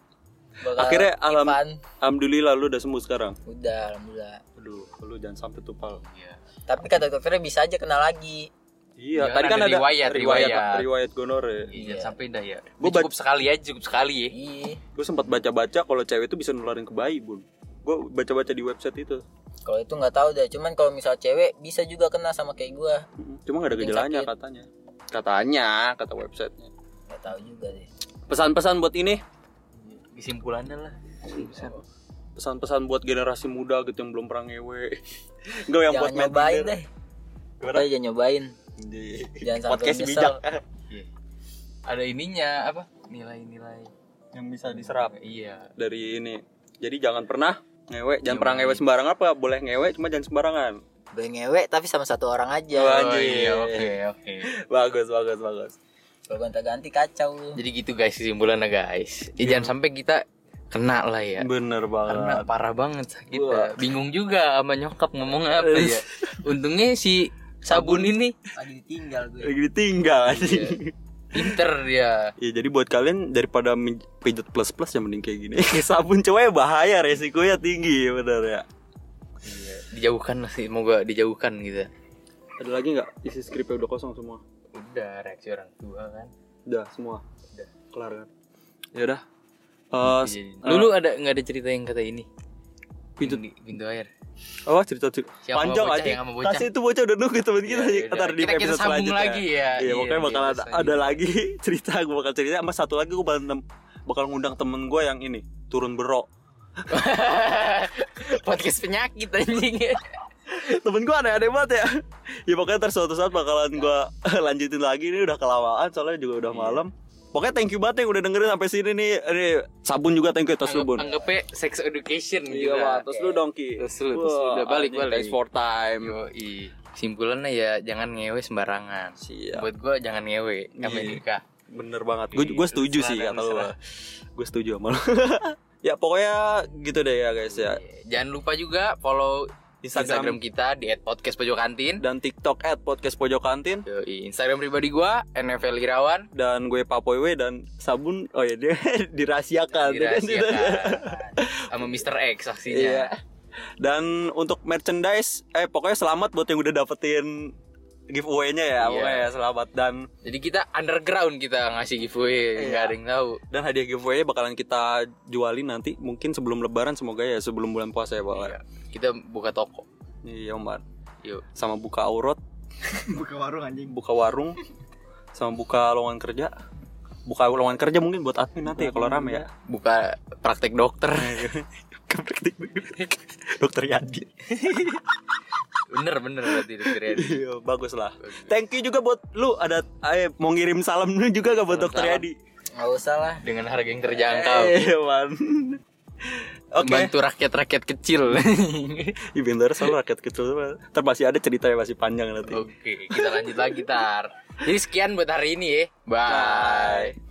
Bakal 0.58 0.78
Akhirnya 0.78 1.12
alam- 1.18 1.46
Ipan. 1.46 1.68
Alhamdulillah 1.98 2.52
lu 2.52 2.68
udah 2.68 2.76
sembuh 2.76 3.00
sekarang 3.00 3.32
udah 3.42 3.80
alhamdulillah 3.90 4.36
Aduh 4.54 4.84
lu 5.00 5.16
jangan 5.16 5.38
sampai 5.40 5.60
tuh 5.60 5.72
pal 5.72 6.02
Iya. 6.12 6.34
tapi 6.66 6.84
kata 6.86 7.08
dokternya 7.08 7.40
bisa 7.40 7.62
aja 7.62 7.74
kena 7.74 7.96
lagi 7.96 8.52
Iya, 8.92 9.24
Iya, 9.24 9.32
tadi 9.32 9.46
kan 9.46 9.56
ada 9.56 9.64
ada 9.64 9.72
riwayat, 9.72 10.10
riwayat, 10.10 10.50
riwayat. 10.50 10.78
riwayat 10.82 11.10
gonore. 11.14 11.70
Iya, 11.70 11.94
Iya. 11.94 12.02
sampai 12.02 12.26
dah 12.26 12.42
ya. 12.42 12.58
Gua 12.74 12.90
cukup 12.90 13.14
sekali 13.14 13.46
aja, 13.46 13.62
cukup 13.64 13.80
sekali 13.80 14.14
ya. 14.18 14.28
iya 14.28 14.74
Gue 14.90 15.04
sempat 15.06 15.22
baca-baca 15.24 15.80
kalau 15.80 16.02
cewek 16.02 16.26
itu 16.26 16.34
bisa 16.34 16.50
nularin 16.50 16.82
ke 16.82 16.90
bayi, 16.90 17.22
Bun. 17.22 17.46
Gue 17.80 17.94
baca-baca 18.10 18.50
di 18.50 18.58
website 18.58 18.98
itu. 18.98 19.22
Kalau 19.60 19.78
itu 19.78 19.92
nggak 19.92 20.12
tahu 20.12 20.28
deh 20.32 20.46
cuman 20.48 20.72
kalau 20.72 20.90
misal 20.90 21.14
cewek 21.14 21.56
bisa 21.58 21.82
juga 21.82 22.08
kena 22.08 22.30
sama 22.30 22.52
kayak 22.52 22.72
gue 22.74 22.94
Cuma 23.42 23.60
gak 23.60 23.72
ada 23.72 23.78
gejalanya 23.78 24.20
katanya. 24.22 24.64
Katanya, 25.08 25.68
kata 25.94 26.12
websitenya. 26.14 26.68
nggak 27.06 27.20
tahu 27.22 27.38
juga 27.42 27.68
deh 27.68 27.88
Pesan-pesan 28.26 28.76
buat 28.78 28.92
ini, 28.92 29.16
Kesimpulannya 30.12 30.76
lah. 30.76 30.94
Pesan-pesan 32.34 32.84
buat 32.84 33.00
generasi 33.00 33.46
muda 33.46 33.82
gitu 33.82 33.98
yang 33.98 34.12
belum 34.12 34.26
pernah 34.26 34.44
ngewe. 34.46 34.94
Gue 35.72 35.80
yang 35.80 35.96
jangan 35.96 36.02
buat 36.02 36.12
main 36.12 36.22
nyobain 36.24 36.60
deh 36.62 36.80
Gimana? 37.58 37.78
Jangan 37.80 38.02
nyobain 38.04 38.44
Di 38.78 39.02
Jangan 39.40 39.58
sampai 39.58 39.72
podcast 39.74 39.98
nyesel. 39.98 40.12
bijak 40.12 40.34
Iya. 40.88 41.04
Ada 41.82 42.02
ininya 42.04 42.50
apa? 42.66 42.82
Nilai-nilai. 43.08 43.80
yang 44.28 44.52
bisa 44.52 44.70
diserap 44.70 45.16
Iya. 45.18 45.72
dari 45.72 46.20
ini. 46.20 46.36
Jadi 46.76 46.96
jangan 47.00 47.24
pernah 47.24 47.58
ngewe, 47.88 48.14
jangan 48.16 48.24
Nyobain. 48.24 48.38
pernah 48.38 48.54
ngewe 48.56 48.74
sembarangan 48.74 49.12
apa? 49.12 49.26
Boleh 49.32 49.58
ngewe 49.58 49.86
cuma 49.92 50.06
jangan 50.06 50.24
sembarangan. 50.24 50.72
boleh 51.08 51.28
ngewe 51.30 51.60
tapi 51.66 51.86
sama 51.86 52.04
satu 52.04 52.28
orang 52.28 52.52
aja. 52.52 52.78
Oh 52.78 52.88
Anjing. 53.08 53.32
iya, 53.40 53.52
oke, 53.54 53.88
oke. 54.12 54.32
Bagus, 54.70 55.06
bagus, 55.08 55.38
bagus. 55.38 55.72
kalau 56.22 56.44
gonta-ganti 56.44 56.92
kacau 56.92 57.56
Jadi 57.56 57.68
gitu 57.74 57.90
guys 57.92 58.12
kesimpulannya 58.12 58.68
guys. 58.68 59.32
Ya, 59.34 59.48
jangan 59.48 59.74
sampai 59.74 59.88
kita 59.90 60.28
kena 60.68 61.08
lah 61.08 61.24
ya. 61.24 61.40
Bener 61.40 61.88
Karena 61.88 62.38
banget. 62.38 62.44
parah 62.44 62.74
banget 62.76 63.06
sakit. 63.08 63.40
Wah. 63.40 63.72
Bingung 63.74 64.12
juga 64.12 64.60
sama 64.60 64.76
nyokap 64.76 65.16
ngomong 65.16 65.48
apa 65.48 65.72
ya. 65.72 65.96
Untungnya 66.44 66.92
si 66.92 67.32
sabun 67.58 68.04
ini 68.04 68.36
lagi 68.54 68.84
ditinggal 68.84 69.22
gue 69.32 69.40
Lagi 69.42 69.60
ditinggal 69.66 70.20
anjing. 70.28 70.68
Pinter 71.28 71.84
dia. 71.84 72.32
Ya 72.34 72.50
jadi 72.50 72.68
buat 72.68 72.84
kalian 72.84 73.30
daripada 73.30 73.76
pijat 74.18 74.48
plus 74.48 74.70
plus 74.70 74.90
yang 74.90 75.04
mending 75.04 75.20
kayak 75.20 75.38
gini. 75.40 75.56
Sabun 75.84 76.20
cowok 76.20 76.50
bahaya 76.50 77.00
resikonya 77.00 77.56
tinggi 77.56 78.08
bener 78.10 78.42
ya. 78.42 78.62
Iya, 79.38 79.76
dijauhkan 79.94 80.40
lah 80.40 80.50
sih, 80.50 80.66
semoga 80.66 81.00
dijauhkan 81.02 81.60
gitu. 81.60 81.86
Ada 82.58 82.70
lagi 82.70 82.88
nggak 82.90 83.22
isi 83.22 83.38
skripnya 83.38 83.76
udah 83.76 83.88
kosong 83.88 84.12
semua? 84.12 84.42
Udah 84.72 85.22
reaksi 85.22 85.48
orang 85.48 85.70
tua 85.76 86.02
kan. 86.10 86.26
Udah 86.64 86.84
semua. 86.90 87.22
Udah 87.54 87.68
kelar 87.88 88.12
kan. 88.16 88.28
Ya 88.90 89.02
udah. 89.06 89.20
Eh, 89.88 90.22
s- 90.24 90.34
Jadi- 90.34 90.58
Lu 90.64 90.74
lu 90.76 90.88
ada 90.90 91.14
nggak 91.14 91.32
ada 91.32 91.42
cerita 91.42 91.68
yang 91.68 91.84
kata 91.84 92.02
ini? 92.02 92.24
Pintu- 93.18 93.36
Pintu, 93.36 93.58
pintu 93.60 93.84
air. 93.84 94.06
Oh 94.64 94.78
cerita 94.80 95.10
cerita 95.10 95.34
Siapa 95.42 95.58
panjang 95.60 95.86
aja. 95.90 96.22
Kasih 96.22 96.70
itu 96.70 96.78
bocah 96.78 97.02
udah 97.02 97.16
nunggu 97.18 97.42
temen 97.42 97.60
kita 97.60 97.82
Iya, 97.82 97.84
sih. 97.84 97.98
iya, 98.00 98.14
Ntar 98.14 98.28
iya. 98.30 98.32
di 98.32 98.38
Kita- 98.38 98.52
kita 98.54 98.54
episode 98.54 98.78
sambung 98.78 98.94
selanjutnya. 98.94 99.18
lagi 99.18 99.44
ya. 99.44 99.58
Iya, 99.58 99.70
Iya, 99.82 99.92
pokoknya 99.92 100.20
bakal 100.22 100.42
ada, 100.46 100.62
ada 100.70 100.94
lagi 100.94 101.30
cerita 101.64 101.92
gue 101.98 102.14
bakal 102.14 102.32
cerita 102.32 102.54
sama 102.56 102.72
satu 102.72 102.94
lagi 102.94 103.10
gue 103.10 103.26
bakal 103.26 103.42
bakal 104.06 104.24
ngundang 104.24 104.54
temen 104.54 104.86
gue 104.86 105.00
yang 105.02 105.18
ini 105.18 105.40
turun 105.66 105.92
berok. 105.94 106.30
Podcast 108.46 108.78
penyakit 108.78 109.28
anjing. 109.28 109.76
temen 110.84 111.02
gue 111.02 111.12
aneh-aneh 111.12 111.50
banget 111.50 111.70
ya. 111.76 111.86
ya 112.44 112.54
pokoknya 112.54 112.78
ntar 112.78 112.90
suatu 112.90 113.12
saat 113.12 113.28
bakalan 113.28 113.74
gue 113.74 113.98
lanjutin 114.38 114.78
lagi 114.78 115.10
ini 115.10 115.24
udah 115.24 115.36
kelamaan 115.36 115.90
soalnya 115.90 116.16
juga 116.16 116.46
udah 116.46 116.52
malam. 116.54 116.86
Pokoknya 117.28 117.52
thank 117.52 117.68
you 117.68 117.78
banget 117.78 118.02
yang 118.02 118.10
udah 118.10 118.22
dengerin 118.22 118.48
sampai 118.48 118.68
sini 118.68 118.90
nih. 118.90 119.10
Ini 119.20 119.46
sabun 119.80 120.12
juga 120.12 120.32
thank 120.32 120.48
you 120.48 120.56
atas 120.56 120.72
lu 120.72 120.80
Anggap, 120.80 120.88
bun. 120.88 120.98
anggapnya 120.98 121.40
sex 121.50 121.72
education 121.78 122.42
Iya, 122.44 122.56
gitu. 122.72 122.74
Wak. 122.74 122.98
terus 123.04 123.18
lu 123.20 123.30
dong 123.30 123.50
Ki. 123.52 123.76
Terus 123.76 123.96
lu, 124.00 124.16
lu. 124.16 124.28
Udah 124.56 124.64
balik, 124.64 124.90
balik. 124.92 125.12
Thanks 125.14 125.28
for 125.28 125.44
time. 125.46 126.02
Yoi. 126.02 126.72
Simpulannya 126.90 127.50
ya 127.50 127.70
jangan 127.78 128.10
ngewe 128.10 128.40
sembarangan. 128.40 129.12
Siap. 129.14 129.60
Buat 129.60 129.74
gua 129.76 129.94
jangan 129.98 130.24
ngewe 130.24 130.72
Iya. 130.72 130.88
Amerika. 130.88 131.44
Bener 131.68 132.00
banget. 132.00 132.32
Gue 132.32 132.44
gue 132.44 132.56
Iya, 132.56 132.64
setuju 132.66 132.98
terserah 132.98 133.12
sih 133.12 133.18
kata 133.20 133.42
lu. 133.42 133.56
Gue 134.32 134.46
setuju 134.48 134.70
sama 134.74 134.88
lu. 134.88 135.00
ya 135.86 135.94
pokoknya 135.94 136.34
gitu 136.80 136.98
deh 137.02 137.16
ya 137.18 137.30
guys 137.30 137.54
ya. 137.54 137.76
Jangan 138.04 138.28
lupa 138.32 138.56
juga 138.56 138.96
follow 138.98 139.44
Instagram, 139.78 140.34
Instagram, 140.34 140.36
kita 140.40 140.66
di 140.74 140.86
@podcastpojokantin. 140.98 141.94
dan 141.98 142.18
TikTok 142.18 142.58
at 142.62 142.78
podcast 142.78 143.14
pojok 143.14 143.38
kantin 143.38 143.82
Yoi. 143.82 144.26
Instagram 144.26 144.58
pribadi 144.58 144.88
gua 144.88 145.22
NFL 145.32 145.78
Irawan. 145.78 146.26
dan 146.32 146.66
gue 146.66 146.82
Papoiwe 146.82 147.32
dan 147.32 147.62
sabun 147.76 148.26
oh 148.32 148.42
ya 148.42 148.54
dia 148.54 148.74
dirahasiakan 149.16 149.94
Dirahasiakan. 149.94 150.52
sama 151.68 151.86
Mr. 151.86 152.14
X 152.32 152.38
saksinya. 152.44 152.78
Iya. 152.80 153.06
Dan 153.76 154.02
untuk 154.32 154.62
merchandise 154.62 155.46
eh 155.52 155.64
pokoknya 155.64 155.94
selamat 155.96 156.30
buat 156.32 156.46
yang 156.46 156.58
udah 156.58 156.74
dapetin 156.76 157.54
giveaway-nya 158.08 158.64
ya, 158.64 158.74
Iya. 158.80 158.84
pokoknya 158.88 159.14
ya 159.16 159.28
selamat 159.30 159.68
dan 159.72 159.94
Jadi 160.18 160.38
kita 160.40 160.60
underground 160.72 161.36
kita 161.36 161.70
ngasih 161.70 161.96
giveaway, 162.00 162.34
Iya. 162.56 162.66
nggak 162.66 162.82
ada 162.82 162.92
yang 162.92 163.06
tahu. 163.06 163.28
dan 163.48 163.60
hadiah 163.62 163.86
giveaway 163.86 164.22
bakalan 164.22 164.54
kita 164.54 164.82
jualin 165.26 165.68
nanti 165.68 165.94
mungkin 165.98 166.32
sebelum 166.32 166.58
lebaran 166.58 166.94
semoga 166.94 167.20
ya 167.20 167.38
sebelum 167.38 167.70
bulan 167.70 167.90
puasa 167.90 168.16
ya, 168.16 168.24
Pak. 168.24 168.36
Iya. 168.40 168.60
Kita 168.88 169.12
buka 169.12 169.52
toko. 169.52 169.84
Iya, 170.24 170.56
Mbak. 170.56 170.80
Yuk. 171.26 171.42
Sama 171.52 171.76
buka 171.76 172.06
aurat, 172.06 172.38
buka 173.18 173.34
warung 173.38 173.64
anjing 173.66 173.90
buka 173.90 174.12
warung, 174.14 174.54
sama 175.34 175.54
buka 175.54 175.92
lowongan 175.94 176.20
kerja. 176.22 176.46
Buka 177.28 177.44
lowongan 177.44 177.76
kerja 177.76 178.00
mungkin 178.00 178.24
buat 178.24 178.40
admin 178.40 178.72
nanti 178.72 178.88
ya 178.88 178.90
kalau 178.94 179.12
rame 179.12 179.36
ya. 179.36 179.44
Buka 179.68 180.16
praktek 180.40 180.72
dokter. 180.72 181.12
Dokter 183.60 183.84
Yadi. 183.84 184.24
bener 185.92 186.20
bener 186.24 186.40
berarti 186.40 186.74
dokter 186.80 187.02
Yadi. 187.12 187.24
Iya, 187.44 187.52
bagus 187.60 187.92
lah. 187.92 188.16
Thank 188.48 188.72
you 188.72 188.80
juga 188.80 189.04
buat 189.04 189.20
lu 189.36 189.60
ada 189.60 189.84
eh, 190.16 190.32
mau 190.40 190.48
ngirim 190.56 190.80
salam 190.80 191.12
juga 191.28 191.52
gak 191.52 191.68
buat 191.68 191.80
Dokter 191.84 192.08
Salam. 192.08 192.16
Yadi? 192.16 192.32
nggak 192.78 192.94
usah 192.94 193.16
lah 193.18 193.34
Dengan 193.42 193.66
harga 193.68 193.88
yang 193.90 194.00
terjangkau. 194.00 194.62
Eh, 194.70 194.96
man. 195.02 195.28
Oke. 196.68 196.92
Bantu 196.92 197.16
rakyat-rakyat 197.24 197.82
kecil. 197.88 198.36
Ih, 199.36 199.42
bentar 199.42 199.72
soal 199.72 199.96
rakyat 199.96 200.20
kecil 200.20 200.52
Ntar 200.92 201.02
masih 201.02 201.24
ada 201.30 201.40
ceritanya 201.40 201.80
masih 201.80 201.96
panjang 201.96 202.28
nanti. 202.34 202.52
Oke, 202.52 203.08
kita 203.08 203.28
lanjut 203.32 203.56
lagi 203.56 203.82
tar. 203.88 204.28
Jadi 204.58 204.78
sekian 204.78 205.16
buat 205.16 205.30
hari 205.30 205.56
ini 205.56 205.66
ya. 205.70 205.82
Bye. 206.04 207.27